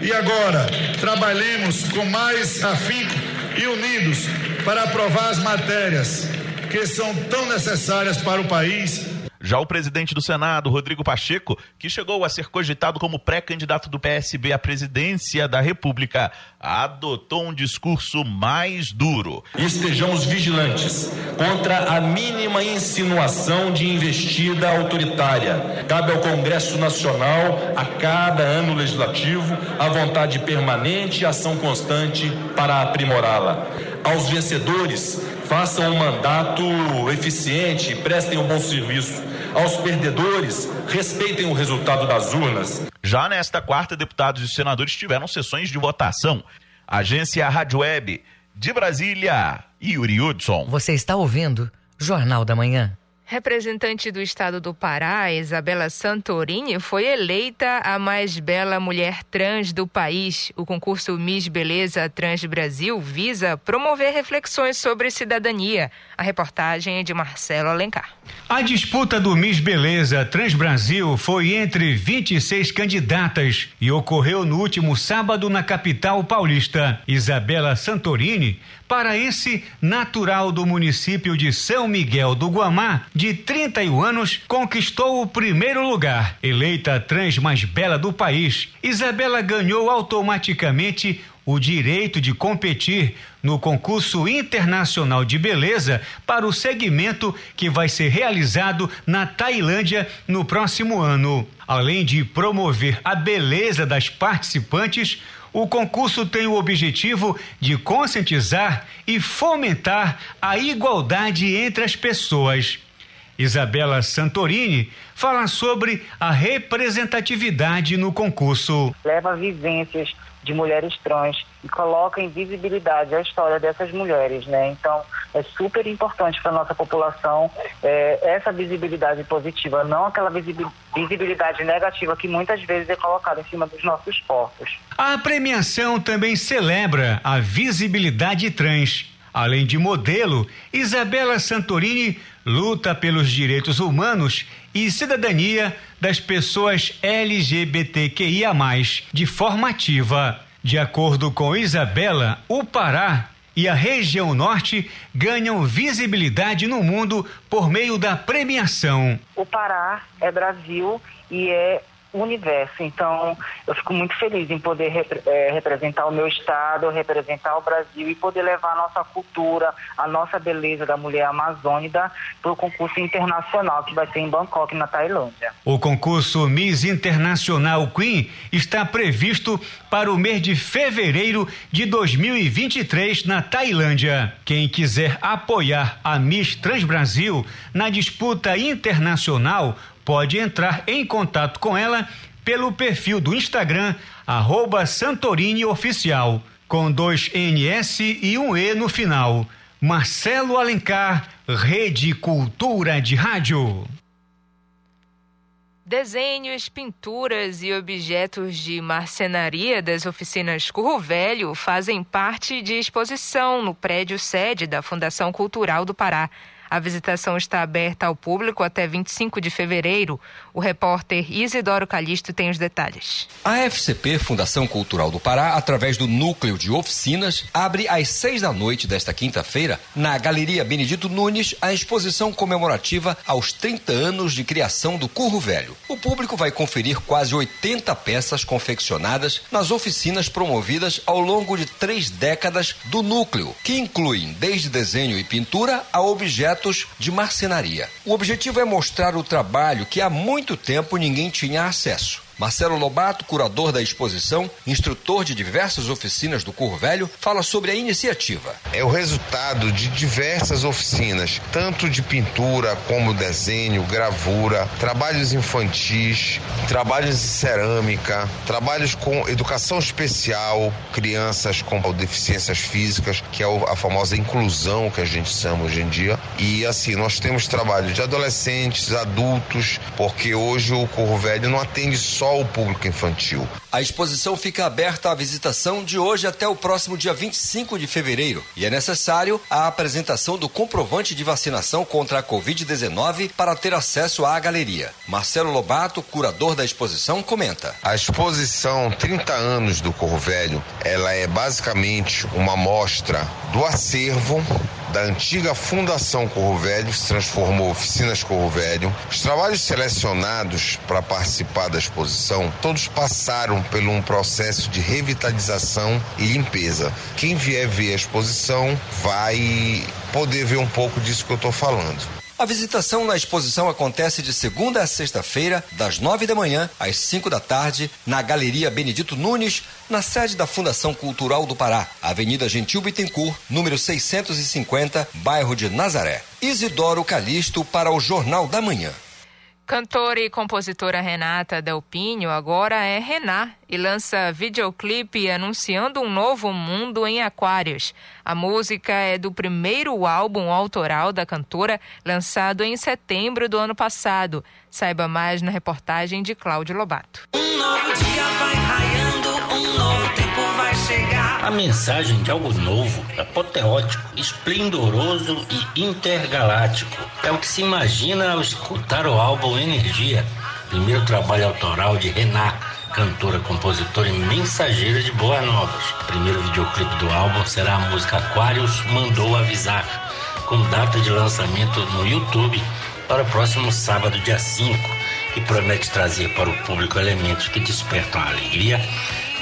e 0.00 0.10
agora 0.14 0.66
trabalhemos 0.98 1.92
com 1.92 2.06
mais 2.06 2.64
afinco 2.64 3.12
e 3.54 3.66
unidos 3.66 4.20
para 4.64 4.84
aprovar 4.84 5.28
as 5.28 5.40
matérias 5.40 6.41
que 6.72 6.86
são 6.86 7.14
tão 7.24 7.46
necessárias 7.50 8.16
para 8.16 8.40
o 8.40 8.48
país 8.48 9.06
já 9.44 9.58
o 9.58 9.66
presidente 9.66 10.14
do 10.14 10.22
Senado, 10.22 10.70
Rodrigo 10.70 11.02
Pacheco, 11.02 11.58
que 11.76 11.90
chegou 11.90 12.24
a 12.24 12.28
ser 12.28 12.46
cogitado 12.46 13.00
como 13.00 13.18
pré-candidato 13.18 13.90
do 13.90 13.98
PSB 13.98 14.52
à 14.52 14.58
presidência 14.58 15.48
da 15.48 15.60
República, 15.60 16.30
adotou 16.60 17.48
um 17.48 17.52
discurso 17.52 18.24
mais 18.24 18.92
duro. 18.92 19.42
Estejamos 19.58 20.24
vigilantes 20.24 21.10
contra 21.36 21.96
a 21.96 22.00
mínima 22.00 22.62
insinuação 22.62 23.72
de 23.72 23.84
investida 23.84 24.70
autoritária. 24.78 25.84
Cabe 25.88 26.12
ao 26.12 26.20
Congresso 26.20 26.78
Nacional, 26.78 27.58
a 27.74 27.84
cada 27.84 28.44
ano 28.44 28.74
legislativo, 28.74 29.58
a 29.76 29.88
vontade 29.88 30.38
permanente 30.38 31.22
e 31.22 31.26
ação 31.26 31.56
constante 31.56 32.30
para 32.54 32.80
aprimorá-la. 32.80 33.66
Aos 34.04 34.28
vencedores, 34.28 35.20
façam 35.52 35.92
um 35.92 35.98
mandato 35.98 36.62
eficiente, 37.10 37.94
prestem 37.96 38.38
um 38.38 38.48
bom 38.48 38.58
serviço 38.58 39.22
aos 39.54 39.76
perdedores, 39.76 40.66
respeitem 40.88 41.44
o 41.44 41.52
resultado 41.52 42.08
das 42.08 42.32
urnas. 42.32 42.86
Já 43.02 43.28
nesta 43.28 43.60
quarta, 43.60 43.94
deputados 43.94 44.42
e 44.42 44.48
senadores 44.48 44.96
tiveram 44.96 45.28
sessões 45.28 45.68
de 45.68 45.76
votação. 45.76 46.42
Agência 46.88 47.46
Rádio 47.50 47.80
Web 47.80 48.24
de 48.56 48.72
Brasília, 48.72 49.62
Yuri 49.82 50.22
Hudson. 50.22 50.64
Você 50.70 50.94
está 50.94 51.16
ouvindo 51.16 51.70
Jornal 51.98 52.46
da 52.46 52.56
Manhã. 52.56 52.96
Representante 53.32 54.10
do 54.10 54.20
estado 54.20 54.60
do 54.60 54.74
Pará, 54.74 55.32
Isabela 55.32 55.88
Santorini, 55.88 56.78
foi 56.78 57.06
eleita 57.06 57.80
a 57.82 57.98
mais 57.98 58.38
bela 58.38 58.78
mulher 58.78 59.24
trans 59.24 59.72
do 59.72 59.86
país. 59.86 60.52
O 60.54 60.66
concurso 60.66 61.16
Miss 61.16 61.48
Beleza 61.48 62.10
Trans 62.10 62.44
Brasil 62.44 63.00
visa 63.00 63.56
promover 63.56 64.12
reflexões 64.12 64.76
sobre 64.76 65.10
cidadania. 65.10 65.90
A 66.14 66.22
reportagem 66.22 66.98
é 66.98 67.02
de 67.02 67.14
Marcelo 67.14 67.70
Alencar. 67.70 68.10
A 68.50 68.60
disputa 68.60 69.18
do 69.18 69.34
Miss 69.34 69.60
Beleza 69.60 70.26
Trans 70.26 70.52
Brasil 70.52 71.16
foi 71.16 71.54
entre 71.54 71.94
26 71.94 72.70
candidatas 72.70 73.70
e 73.80 73.90
ocorreu 73.90 74.44
no 74.44 74.60
último 74.60 74.94
sábado 74.94 75.48
na 75.48 75.62
capital 75.62 76.22
paulista. 76.22 77.00
Isabela 77.08 77.76
Santorini 77.76 78.60
paraense 78.88 79.64
natural 79.80 80.52
do 80.52 80.66
município 80.66 81.36
de 81.36 81.52
São 81.52 81.88
Miguel 81.88 82.34
do 82.34 82.48
Guamá, 82.48 83.02
de 83.14 83.34
31 83.34 84.02
anos, 84.02 84.40
conquistou 84.46 85.22
o 85.22 85.26
primeiro 85.26 85.88
lugar. 85.88 86.38
Eleita 86.42 86.96
a 86.96 87.00
trans 87.00 87.38
mais 87.38 87.64
bela 87.64 87.98
do 87.98 88.12
país, 88.12 88.68
Isabela 88.82 89.40
ganhou 89.40 89.90
automaticamente 89.90 91.20
o 91.44 91.58
direito 91.58 92.20
de 92.20 92.32
competir 92.32 93.16
no 93.42 93.58
concurso 93.58 94.28
internacional 94.28 95.24
de 95.24 95.38
beleza 95.38 96.00
para 96.24 96.46
o 96.46 96.52
segmento 96.52 97.34
que 97.56 97.68
vai 97.68 97.88
ser 97.88 98.08
realizado 98.08 98.88
na 99.06 99.26
Tailândia 99.26 100.08
no 100.28 100.44
próximo 100.44 101.00
ano. 101.00 101.46
Além 101.66 102.04
de 102.04 102.24
promover 102.24 103.00
a 103.04 103.14
beleza 103.14 103.84
das 103.84 104.08
participantes, 104.08 105.20
o 105.52 105.66
concurso 105.66 106.24
tem 106.26 106.46
o 106.46 106.54
objetivo 106.54 107.38
de 107.60 107.76
conscientizar 107.76 108.86
e 109.06 109.20
fomentar 109.20 110.18
a 110.40 110.56
igualdade 110.56 111.54
entre 111.54 111.84
as 111.84 111.94
pessoas. 111.94 112.78
Isabela 113.38 114.02
Santorini 114.02 114.90
fala 115.14 115.46
sobre 115.46 116.06
a 116.18 116.30
representatividade 116.30 117.96
no 117.96 118.12
concurso. 118.12 118.94
Leva 119.04 119.34
vivências 119.36 120.14
de 120.42 120.52
mulheres 120.52 120.96
trans 121.02 121.44
e 121.62 121.68
coloca 121.68 122.20
em 122.20 122.28
visibilidade 122.28 123.14
a 123.14 123.20
história 123.20 123.60
dessas 123.60 123.92
mulheres, 123.92 124.46
né? 124.46 124.70
Então 124.70 125.02
é 125.34 125.42
super 125.42 125.86
importante 125.86 126.40
para 126.42 126.52
nossa 126.52 126.74
população 126.74 127.50
é, 127.82 128.18
essa 128.22 128.52
visibilidade 128.52 129.24
positiva, 129.24 129.84
não 129.84 130.06
aquela 130.06 130.30
visibilidade 130.30 131.64
negativa 131.64 132.16
que 132.16 132.28
muitas 132.28 132.62
vezes 132.62 132.88
é 132.88 132.96
colocada 132.96 133.40
em 133.40 133.44
cima 133.44 133.66
dos 133.66 133.82
nossos 133.82 134.20
corpos. 134.26 134.78
A 134.96 135.18
premiação 135.18 135.98
também 135.98 136.36
celebra 136.36 137.20
a 137.24 137.38
visibilidade 137.38 138.50
trans. 138.50 139.10
Além 139.34 139.64
de 139.64 139.78
modelo, 139.78 140.46
Isabela 140.70 141.38
Santorini 141.38 142.20
luta 142.44 142.94
pelos 142.94 143.30
direitos 143.30 143.78
humanos 143.80 144.44
e 144.74 144.90
cidadania 144.90 145.74
das 146.00 146.20
pessoas 146.20 146.98
LGBTQIA, 147.02 148.52
de 149.12 149.26
forma 149.26 149.70
ativa. 149.70 150.40
De 150.62 150.78
acordo 150.78 151.30
com 151.30 151.56
Isabela, 151.56 152.38
o 152.48 152.62
Pará 152.62 153.31
e 153.54 153.68
a 153.68 153.74
região 153.74 154.34
norte 154.34 154.90
ganham 155.14 155.64
visibilidade 155.64 156.66
no 156.66 156.82
mundo 156.82 157.26
por 157.48 157.70
meio 157.70 157.98
da 157.98 158.16
premiação. 158.16 159.18
O 159.36 159.44
Pará 159.44 160.02
é 160.20 160.30
Brasil 160.30 161.00
e 161.30 161.50
é 161.50 161.82
universo. 162.12 162.82
Então, 162.82 163.36
eu 163.66 163.74
fico 163.74 163.92
muito 163.92 164.14
feliz 164.16 164.50
em 164.50 164.58
poder 164.58 164.88
repre 164.88 165.22
é, 165.26 165.50
representar 165.52 166.06
o 166.06 166.12
meu 166.12 166.26
estado, 166.26 166.88
representar 166.90 167.56
o 167.56 167.62
Brasil 167.62 168.08
e 168.08 168.14
poder 168.14 168.42
levar 168.42 168.72
a 168.72 168.76
nossa 168.76 169.04
cultura, 169.04 169.74
a 169.96 170.06
nossa 170.06 170.38
beleza 170.38 170.84
da 170.84 170.96
mulher 170.96 171.26
amazônica 171.26 172.10
para 172.40 172.52
o 172.52 172.56
concurso 172.56 172.98
internacional 173.00 173.84
que 173.84 173.94
vai 173.94 174.06
ser 174.08 174.20
em 174.20 174.28
Bangkok, 174.28 174.74
na 174.74 174.86
Tailândia. 174.86 175.52
O 175.64 175.78
concurso 175.78 176.48
Miss 176.48 176.84
Internacional 176.84 177.88
Queen 177.88 178.30
está 178.50 178.84
previsto 178.84 179.60
para 179.90 180.12
o 180.12 180.18
mês 180.18 180.40
de 180.42 180.54
fevereiro 180.56 181.48
de 181.70 181.86
2023 181.86 183.24
na 183.26 183.42
Tailândia. 183.42 184.32
Quem 184.44 184.68
quiser 184.68 185.18
apoiar 185.20 185.98
a 186.02 186.18
Miss 186.18 186.56
Trans 186.56 186.84
Brasil 186.84 187.44
na 187.72 187.90
disputa 187.90 188.56
internacional 188.56 189.76
pode 190.04 190.38
entrar 190.38 190.84
em 190.86 191.04
contato 191.04 191.58
com 191.58 191.76
ela 191.76 192.08
pelo 192.44 192.72
perfil 192.72 193.20
do 193.20 193.34
Instagram, 193.34 193.94
arroba 194.26 194.84
Santorini 194.86 195.64
Oficial, 195.64 196.42
com 196.66 196.90
dois 196.90 197.30
NS 197.34 198.00
e 198.00 198.36
um 198.38 198.56
E 198.56 198.74
no 198.74 198.88
final. 198.88 199.46
Marcelo 199.80 200.56
Alencar, 200.56 201.28
Rede 201.48 202.14
Cultura 202.14 203.00
de 203.00 203.14
Rádio. 203.14 203.84
Desenhos, 205.84 206.68
pinturas 206.68 207.62
e 207.62 207.72
objetos 207.72 208.56
de 208.56 208.80
marcenaria 208.80 209.82
das 209.82 210.06
oficinas 210.06 210.70
Curro 210.70 210.98
Velho 210.98 211.54
fazem 211.54 212.02
parte 212.02 212.62
de 212.62 212.74
exposição 212.74 213.62
no 213.62 213.74
prédio 213.74 214.18
sede 214.18 214.66
da 214.66 214.80
Fundação 214.80 215.30
Cultural 215.30 215.84
do 215.84 215.92
Pará. 215.92 216.30
A 216.72 216.78
visitação 216.78 217.36
está 217.36 217.60
aberta 217.60 218.06
ao 218.06 218.16
público 218.16 218.62
até 218.62 218.86
25 218.86 219.42
de 219.42 219.50
fevereiro. 219.50 220.18
O 220.54 220.58
repórter 220.58 221.30
Isidoro 221.30 221.86
Calixto 221.86 222.32
tem 222.32 222.48
os 222.48 222.56
detalhes. 222.56 223.28
A 223.44 223.58
FCP, 223.58 224.18
Fundação 224.18 224.66
Cultural 224.66 225.10
do 225.10 225.20
Pará, 225.20 225.52
através 225.52 225.98
do 225.98 226.06
núcleo 226.06 226.56
de 226.56 226.70
oficinas, 226.70 227.44
abre 227.52 227.86
às 227.88 228.08
seis 228.08 228.40
da 228.40 228.54
noite 228.54 228.86
desta 228.86 229.12
quinta-feira, 229.12 229.78
na 229.94 230.16
Galeria 230.16 230.64
Benedito 230.64 231.10
Nunes, 231.10 231.54
a 231.60 231.74
exposição 231.74 232.32
comemorativa 232.32 233.18
aos 233.26 233.52
30 233.52 233.92
anos 233.92 234.32
de 234.32 234.42
criação 234.42 234.96
do 234.96 235.10
Curro 235.10 235.38
Velho. 235.38 235.76
O 235.88 235.98
público 235.98 236.38
vai 236.38 236.50
conferir 236.50 236.98
quase 237.00 237.34
80 237.34 237.94
peças 237.96 238.44
confeccionadas 238.44 239.42
nas 239.52 239.70
oficinas 239.70 240.30
promovidas 240.30 241.02
ao 241.04 241.20
longo 241.20 241.54
de 241.54 241.66
três 241.66 242.08
décadas 242.08 242.76
do 242.86 243.02
núcleo, 243.02 243.54
que 243.62 243.76
incluem 243.76 244.32
desde 244.40 244.70
desenho 244.70 245.18
e 245.18 245.22
pintura 245.22 245.84
a 245.92 246.00
objetos 246.00 246.61
de 246.98 247.10
marcenaria. 247.10 247.88
O 248.04 248.12
objetivo 248.12 248.60
é 248.60 248.64
mostrar 248.64 249.16
o 249.16 249.24
trabalho 249.24 249.86
que 249.86 250.00
há 250.00 250.08
muito 250.10 250.56
tempo 250.56 250.96
ninguém 250.96 251.30
tinha 251.30 251.64
acesso. 251.64 252.22
Marcelo 252.42 252.76
Lobato, 252.76 253.24
curador 253.24 253.70
da 253.70 253.80
exposição, 253.80 254.50
instrutor 254.66 255.24
de 255.24 255.32
diversas 255.32 255.88
oficinas 255.88 256.42
do 256.42 256.52
Curro 256.52 256.76
Velho, 256.76 257.08
fala 257.20 257.40
sobre 257.40 257.70
a 257.70 257.74
iniciativa. 257.76 258.52
É 258.72 258.82
o 258.82 258.88
resultado 258.88 259.70
de 259.70 259.86
diversas 259.86 260.64
oficinas, 260.64 261.40
tanto 261.52 261.88
de 261.88 262.02
pintura 262.02 262.74
como 262.88 263.14
desenho, 263.14 263.84
gravura, 263.84 264.68
trabalhos 264.80 265.32
infantis, 265.32 266.40
trabalhos 266.66 267.10
de 267.10 267.28
cerâmica, 267.28 268.28
trabalhos 268.44 268.96
com 268.96 269.28
educação 269.28 269.78
especial, 269.78 270.74
crianças 270.92 271.62
com 271.62 271.80
deficiências 271.92 272.58
físicas, 272.58 273.22
que 273.30 273.44
é 273.44 273.46
a 273.70 273.76
famosa 273.76 274.16
inclusão 274.16 274.90
que 274.90 275.00
a 275.00 275.04
gente 275.04 275.32
chama 275.32 275.62
hoje 275.66 275.80
em 275.80 275.88
dia. 275.88 276.18
E 276.40 276.66
assim, 276.66 276.96
nós 276.96 277.20
temos 277.20 277.46
trabalho 277.46 277.92
de 277.92 278.02
adolescentes, 278.02 278.92
adultos, 278.92 279.78
porque 279.96 280.34
hoje 280.34 280.74
o 280.74 280.88
Curro 280.88 281.16
Velho 281.16 281.48
não 281.48 281.60
atende 281.60 281.96
só 281.96 282.31
só 282.32 282.40
o 282.40 282.46
público 282.46 282.88
infantil. 282.88 283.46
A 283.70 283.82
exposição 283.82 284.36
fica 284.36 284.64
aberta 284.64 285.10
à 285.10 285.14
visitação 285.14 285.84
de 285.84 285.98
hoje 285.98 286.26
até 286.26 286.48
o 286.48 286.56
próximo 286.56 286.96
dia 286.96 287.12
25 287.12 287.78
de 287.78 287.86
fevereiro 287.86 288.42
e 288.56 288.64
é 288.64 288.70
necessário 288.70 289.40
a 289.50 289.66
apresentação 289.66 290.38
do 290.38 290.48
comprovante 290.48 291.14
de 291.14 291.22
vacinação 291.22 291.84
contra 291.84 292.20
a 292.20 292.22
Covid-19 292.22 293.32
para 293.36 293.54
ter 293.54 293.74
acesso 293.74 294.24
à 294.24 294.38
galeria. 294.40 294.92
Marcelo 295.06 295.50
Lobato, 295.50 296.02
curador 296.02 296.54
da 296.54 296.64
exposição, 296.64 297.22
comenta. 297.22 297.74
A 297.82 297.94
exposição 297.94 298.90
30 298.90 299.32
anos 299.32 299.80
do 299.82 299.92
Corvo 299.92 300.18
Velho, 300.18 300.62
ela 300.84 301.12
é 301.12 301.26
basicamente 301.26 302.26
uma 302.34 302.56
mostra 302.56 303.28
do 303.52 303.64
acervo 303.64 304.42
da 304.92 305.02
antiga 305.04 305.54
Fundação 305.54 306.28
Corro 306.28 306.58
Velho, 306.58 306.92
se 306.92 307.08
transformou 307.08 307.70
Oficinas 307.70 308.22
Corro 308.22 308.50
Velho. 308.50 308.94
Os 309.10 309.22
trabalhos 309.22 309.62
selecionados 309.62 310.78
para 310.86 311.00
participar 311.00 311.68
da 311.68 311.78
exposição, 311.78 312.52
todos 312.60 312.88
passaram 312.88 313.62
por 313.64 313.80
um 313.80 314.02
processo 314.02 314.68
de 314.68 314.80
revitalização 314.80 316.00
e 316.18 316.26
limpeza. 316.26 316.92
Quem 317.16 317.34
vier 317.34 317.66
ver 317.66 317.92
a 317.92 317.96
exposição 317.96 318.78
vai 319.02 319.82
poder 320.12 320.44
ver 320.44 320.58
um 320.58 320.68
pouco 320.68 321.00
disso 321.00 321.24
que 321.24 321.32
eu 321.32 321.36
estou 321.36 321.52
falando. 321.52 322.21
A 322.42 322.44
visitação 322.44 323.04
na 323.04 323.14
exposição 323.14 323.68
acontece 323.68 324.20
de 324.20 324.32
segunda 324.32 324.82
a 324.82 324.86
sexta-feira, 324.88 325.62
das 325.70 326.00
nove 326.00 326.26
da 326.26 326.34
manhã 326.34 326.68
às 326.80 326.96
cinco 326.96 327.30
da 327.30 327.38
tarde, 327.38 327.88
na 328.04 328.20
Galeria 328.20 328.68
Benedito 328.68 329.14
Nunes, 329.14 329.62
na 329.88 330.02
sede 330.02 330.34
da 330.34 330.44
Fundação 330.44 330.92
Cultural 330.92 331.46
do 331.46 331.54
Pará, 331.54 331.86
Avenida 332.02 332.48
Gentil 332.48 332.80
Bittencourt, 332.80 333.32
número 333.48 333.78
650, 333.78 335.08
bairro 335.22 335.54
de 335.54 335.68
Nazaré. 335.68 336.24
Isidoro 336.42 337.04
Calixto 337.04 337.64
para 337.64 337.92
o 337.92 338.00
Jornal 338.00 338.48
da 338.48 338.60
Manhã. 338.60 338.92
Cantora 339.72 340.20
e 340.20 340.28
compositora 340.28 341.00
Renata 341.00 341.62
Delpinho 341.62 342.28
agora 342.28 342.84
é 342.84 342.98
Rená 342.98 343.52
e 343.66 343.78
lança 343.78 344.30
videoclipe 344.30 345.30
anunciando 345.30 345.98
um 345.98 346.10
novo 346.10 346.52
mundo 346.52 347.06
em 347.06 347.22
Aquários. 347.22 347.94
A 348.22 348.34
música 348.34 348.92
é 348.92 349.16
do 349.16 349.32
primeiro 349.32 350.06
álbum 350.06 350.52
autoral 350.52 351.10
da 351.10 351.24
cantora, 351.24 351.80
lançado 352.04 352.62
em 352.62 352.76
setembro 352.76 353.48
do 353.48 353.56
ano 353.56 353.74
passado. 353.74 354.44
Saiba 354.70 355.08
mais 355.08 355.40
na 355.40 355.50
reportagem 355.50 356.22
de 356.22 356.34
Cláudio 356.34 356.76
Lobato. 356.76 357.26
Um 357.34 359.81
A 361.42 361.50
mensagem 361.50 362.22
de 362.22 362.30
algo 362.30 362.52
novo, 362.52 363.04
apoteótico, 363.18 364.00
esplendoroso 364.16 365.44
e 365.74 365.82
intergaláctico. 365.82 366.96
É 367.24 367.32
o 367.32 367.38
que 367.38 367.48
se 367.48 367.62
imagina 367.62 368.30
ao 368.30 368.40
escutar 368.40 369.08
o 369.08 369.14
álbum 369.14 369.58
Energia, 369.58 370.24
primeiro 370.70 371.04
trabalho 371.04 371.48
autoral 371.48 371.96
de 371.96 372.10
Rená, 372.10 372.52
cantora, 372.94 373.40
compositora 373.40 374.08
e 374.08 374.12
mensageira 374.12 375.02
de 375.02 375.10
boas 375.10 375.44
novas. 375.44 375.90
O 376.02 376.04
primeiro 376.04 376.40
videoclipe 376.42 376.94
do 377.04 377.10
álbum 377.10 377.44
será 377.44 377.74
a 377.74 377.90
música 377.90 378.18
Aquarius 378.18 378.80
Mandou 378.92 379.34
Avisar, 379.34 379.84
com 380.46 380.62
data 380.70 381.00
de 381.00 381.10
lançamento 381.10 381.80
no 381.86 382.06
YouTube 382.06 382.62
para 383.08 383.24
o 383.24 383.26
próximo 383.26 383.72
sábado, 383.72 384.16
dia 384.20 384.38
5, 384.38 384.78
que 385.34 385.40
promete 385.40 385.90
trazer 385.90 386.32
para 386.34 386.48
o 386.48 386.56
público 386.58 387.00
elementos 387.00 387.48
que 387.48 387.58
despertam 387.58 388.20
a 388.20 388.28
alegria 388.28 388.80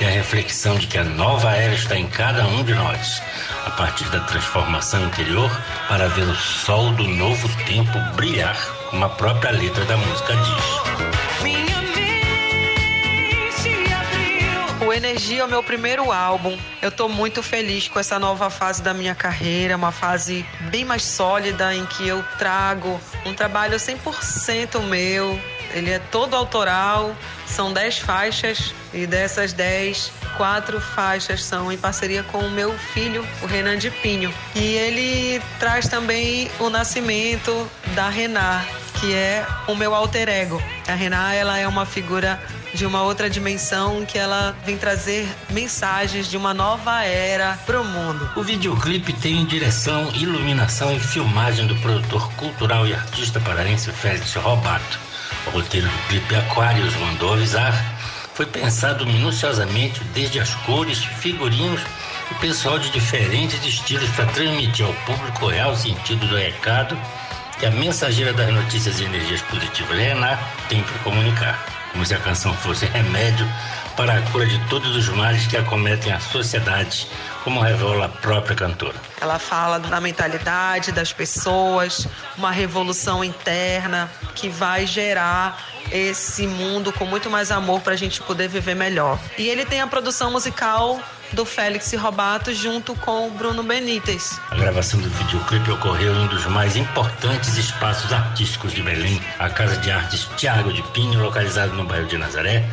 e 0.00 0.04
a 0.04 0.08
reflexão 0.08 0.76
de 0.78 0.86
que 0.86 0.96
a 0.96 1.04
nova 1.04 1.54
era 1.54 1.74
está 1.74 1.94
em 1.94 2.06
cada 2.08 2.46
um 2.46 2.64
de 2.64 2.74
nós, 2.74 3.22
a 3.66 3.70
partir 3.70 4.08
da 4.08 4.20
transformação 4.20 5.04
interior 5.04 5.50
para 5.88 6.08
ver 6.08 6.22
o 6.22 6.34
sol 6.34 6.92
do 6.92 7.06
novo 7.06 7.48
tempo 7.66 7.98
brilhar, 8.16 8.56
como 8.88 9.04
a 9.04 9.10
própria 9.10 9.50
letra 9.50 9.84
da 9.84 9.98
música 9.98 10.34
diz. 10.34 11.20
O 14.86 14.92
Energia 14.92 15.42
é 15.42 15.44
o 15.44 15.48
meu 15.48 15.62
primeiro 15.62 16.10
álbum. 16.10 16.58
Eu 16.80 16.88
estou 16.88 17.08
muito 17.08 17.42
feliz 17.42 17.86
com 17.86 18.00
essa 18.00 18.18
nova 18.18 18.48
fase 18.48 18.82
da 18.82 18.94
minha 18.94 19.14
carreira, 19.14 19.76
uma 19.76 19.92
fase 19.92 20.44
bem 20.70 20.84
mais 20.84 21.04
sólida 21.04 21.74
em 21.74 21.84
que 21.84 22.08
eu 22.08 22.24
trago 22.38 22.98
um 23.26 23.34
trabalho 23.34 23.76
100% 23.76 24.80
meu, 24.80 25.38
ele 25.74 25.90
é 25.90 25.98
todo 25.98 26.34
autoral, 26.34 27.14
são 27.46 27.72
10 27.72 27.98
faixas 27.98 28.74
e 28.92 29.06
dessas 29.06 29.52
10, 29.52 30.12
quatro 30.36 30.80
faixas 30.80 31.44
são 31.44 31.70
em 31.72 31.78
parceria 31.78 32.22
com 32.22 32.38
o 32.38 32.50
meu 32.50 32.72
filho, 32.78 33.26
o 33.42 33.46
Renan 33.46 33.78
de 33.78 33.90
Pinho. 33.90 34.32
E 34.54 34.60
ele 34.60 35.42
traz 35.58 35.88
também 35.88 36.50
o 36.58 36.70
nascimento 36.70 37.68
da 37.94 38.08
Renan, 38.08 38.60
que 39.00 39.14
é 39.14 39.46
o 39.66 39.74
meu 39.74 39.94
alter 39.94 40.28
ego. 40.28 40.62
A 40.88 40.94
Renan, 40.94 41.32
ela 41.32 41.58
é 41.58 41.66
uma 41.66 41.86
figura 41.86 42.40
de 42.74 42.86
uma 42.86 43.02
outra 43.02 43.28
dimensão 43.28 44.04
que 44.06 44.18
ela 44.18 44.56
vem 44.64 44.76
trazer 44.76 45.28
mensagens 45.50 46.28
de 46.28 46.36
uma 46.36 46.54
nova 46.54 47.04
era 47.04 47.58
para 47.66 47.80
o 47.80 47.84
mundo. 47.84 48.30
O 48.36 48.42
videoclipe 48.42 49.12
tem 49.12 49.44
direção, 49.44 50.10
iluminação 50.14 50.94
e 50.94 51.00
filmagem 51.00 51.66
do 51.66 51.76
produtor 51.76 52.32
cultural 52.34 52.86
e 52.86 52.94
artista 52.94 53.40
paraense 53.40 53.90
Félix 53.90 54.34
Robato. 54.34 55.09
O 55.46 55.50
roteiro 55.50 55.88
do 55.88 56.08
clipe 56.08 56.34
Aquários 56.34 56.94
mandou 56.96 57.32
avisar. 57.32 57.72
Foi 58.34 58.46
pensado 58.46 59.06
minuciosamente 59.06 60.02
desde 60.14 60.40
as 60.40 60.54
cores, 60.66 60.98
figurinos 61.04 61.80
e 62.30 62.34
pessoal 62.34 62.78
de 62.78 62.90
diferentes 62.90 63.64
estilos 63.64 64.08
para 64.10 64.26
transmitir 64.26 64.86
ao 64.86 64.94
público 65.04 65.46
o 65.46 65.48
real 65.48 65.76
sentido 65.76 66.26
do 66.26 66.36
recado 66.36 66.96
que 67.58 67.66
a 67.66 67.70
mensageira 67.70 68.32
das 68.32 68.50
notícias 68.52 69.00
e 69.00 69.04
energias 69.04 69.42
positivas 69.42 69.98
Renan 69.98 70.38
tem 70.68 70.82
para 70.82 70.98
comunicar. 71.00 71.79
Como 71.92 72.06
se 72.06 72.14
a 72.14 72.18
canção 72.18 72.54
fosse 72.54 72.86
remédio 72.86 73.46
para 73.96 74.18
a 74.18 74.22
cura 74.30 74.46
de 74.46 74.58
todos 74.68 74.96
os 74.96 75.08
males 75.08 75.46
que 75.46 75.56
acometem 75.56 76.12
a 76.12 76.20
sociedade, 76.20 77.06
como 77.44 77.60
revela 77.60 78.06
a 78.06 78.08
própria 78.08 78.56
cantora. 78.56 78.94
Ela 79.20 79.38
fala 79.38 79.78
da 79.78 80.00
mentalidade 80.00 80.92
das 80.92 81.12
pessoas, 81.12 82.06
uma 82.38 82.50
revolução 82.50 83.22
interna 83.22 84.10
que 84.34 84.48
vai 84.48 84.86
gerar 84.86 85.62
esse 85.90 86.46
mundo 86.46 86.92
com 86.92 87.04
muito 87.04 87.28
mais 87.28 87.50
amor 87.50 87.80
para 87.80 87.94
a 87.94 87.96
gente 87.96 88.22
poder 88.22 88.48
viver 88.48 88.74
melhor. 88.74 89.18
E 89.36 89.48
ele 89.48 89.66
tem 89.66 89.80
a 89.80 89.86
produção 89.86 90.30
musical 90.30 91.00
do 91.32 91.44
Félix 91.44 91.92
Robato 91.92 92.52
junto 92.54 92.94
com 92.96 93.28
o 93.28 93.30
Bruno 93.30 93.62
Benítez. 93.62 94.40
A 94.50 94.56
gravação 94.56 95.00
do 95.00 95.08
videoclipe 95.08 95.70
ocorreu 95.70 96.14
em 96.14 96.24
um 96.24 96.26
dos 96.26 96.46
mais 96.46 96.76
importantes 96.76 97.56
espaços 97.56 98.12
artísticos 98.12 98.72
de 98.72 98.82
Belém, 98.82 99.20
a 99.38 99.48
Casa 99.48 99.76
de 99.78 99.90
Artes 99.90 100.28
Tiago 100.36 100.72
de 100.72 100.82
Pinho, 100.92 101.22
localizado 101.22 101.74
no 101.74 101.84
bairro 101.84 102.06
de 102.06 102.18
Nazaré, 102.18 102.64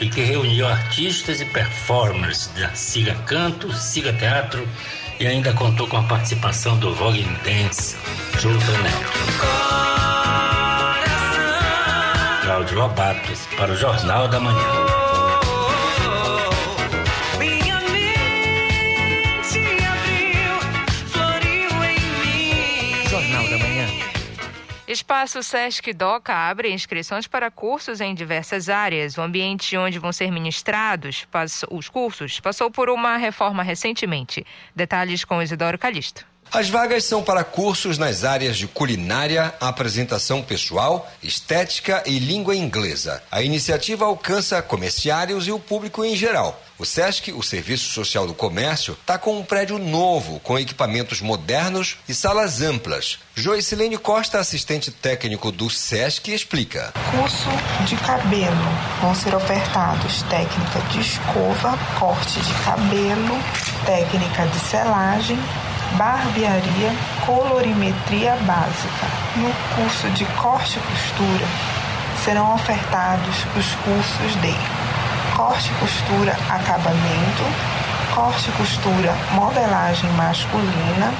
e 0.00 0.08
que 0.08 0.22
reuniu 0.22 0.66
artistas 0.66 1.40
e 1.40 1.44
performers 1.44 2.48
da 2.56 2.74
Siga 2.74 3.14
Canto, 3.26 3.72
Siga 3.72 4.12
Teatro 4.12 4.66
e 5.20 5.26
ainda 5.26 5.52
contou 5.52 5.86
com 5.86 5.96
a 5.96 6.02
participação 6.02 6.76
do 6.78 6.94
Vogue 6.94 7.24
Dance, 7.44 7.96
Júlio 8.38 8.58
Neto. 8.82 9.74
Cláudio 12.42 12.78
Lobato 12.78 13.32
para 13.56 13.72
o 13.72 13.76
Jornal 13.76 14.28
da 14.28 14.38
Manhã. 14.38 14.93
Espaço 24.94 25.42
Sesc 25.42 25.92
Doca 25.92 26.32
abre 26.32 26.72
inscrições 26.72 27.26
para 27.26 27.50
cursos 27.50 28.00
em 28.00 28.14
diversas 28.14 28.68
áreas. 28.68 29.18
O 29.18 29.22
ambiente 29.22 29.76
onde 29.76 29.98
vão 29.98 30.12
ser 30.12 30.30
ministrados 30.30 31.26
os 31.68 31.88
cursos 31.88 32.38
passou 32.38 32.70
por 32.70 32.88
uma 32.88 33.16
reforma 33.16 33.64
recentemente. 33.64 34.46
Detalhes 34.72 35.24
com 35.24 35.42
Isidoro 35.42 35.76
Calixto. 35.76 36.24
As 36.54 36.68
vagas 36.68 37.02
são 37.02 37.20
para 37.20 37.42
cursos 37.42 37.98
nas 37.98 38.22
áreas 38.22 38.56
de 38.56 38.68
culinária, 38.68 39.52
apresentação 39.60 40.40
pessoal, 40.40 41.10
estética 41.20 42.04
e 42.06 42.20
língua 42.20 42.54
inglesa. 42.54 43.20
A 43.28 43.42
iniciativa 43.42 44.04
alcança 44.04 44.62
comerciários 44.62 45.48
e 45.48 45.50
o 45.50 45.58
público 45.58 46.04
em 46.04 46.14
geral. 46.14 46.62
O 46.78 46.84
SESC, 46.84 47.32
o 47.32 47.42
Serviço 47.42 47.90
Social 47.90 48.24
do 48.24 48.34
Comércio, 48.34 48.96
está 49.00 49.18
com 49.18 49.36
um 49.36 49.42
prédio 49.44 49.80
novo, 49.80 50.38
com 50.40 50.56
equipamentos 50.56 51.20
modernos 51.20 51.96
e 52.08 52.14
salas 52.14 52.62
amplas. 52.62 53.18
Joicilene 53.34 53.98
Costa, 53.98 54.38
assistente 54.38 54.92
técnico 54.92 55.50
do 55.50 55.68
SESC, 55.68 56.28
explica. 56.32 56.92
Curso 57.10 57.50
de 57.84 57.96
cabelo. 57.96 58.54
Vão 59.00 59.12
ser 59.12 59.34
ofertados 59.34 60.22
técnica 60.30 60.80
de 60.92 61.00
escova, 61.00 61.76
corte 61.98 62.38
de 62.38 62.54
cabelo, 62.62 63.42
técnica 63.84 64.46
de 64.46 64.60
selagem, 64.60 65.38
barbearia, 65.94 66.92
colorimetria 67.24 68.36
básica. 68.42 69.06
No 69.36 69.52
curso 69.74 70.08
de 70.10 70.24
corte 70.36 70.78
e 70.78 70.82
costura 70.82 71.46
serão 72.24 72.54
ofertados 72.54 73.46
os 73.56 73.74
cursos 73.76 74.40
de 74.40 74.54
corte 75.36 75.70
e 75.70 75.74
costura 75.74 76.36
acabamento, 76.48 77.44
corte 78.14 78.48
e 78.48 78.52
costura 78.52 79.14
modelagem 79.32 80.10
masculina, 80.12 81.12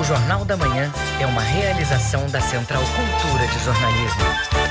O 0.00 0.04
Jornal 0.04 0.46
da 0.46 0.56
Manhã 0.56 0.90
é 1.20 1.26
uma 1.26 1.42
realização 1.42 2.26
da 2.30 2.40
Central 2.40 2.82
Cultura 2.96 3.46
de 3.48 3.64
Jornalismo. 3.64 4.67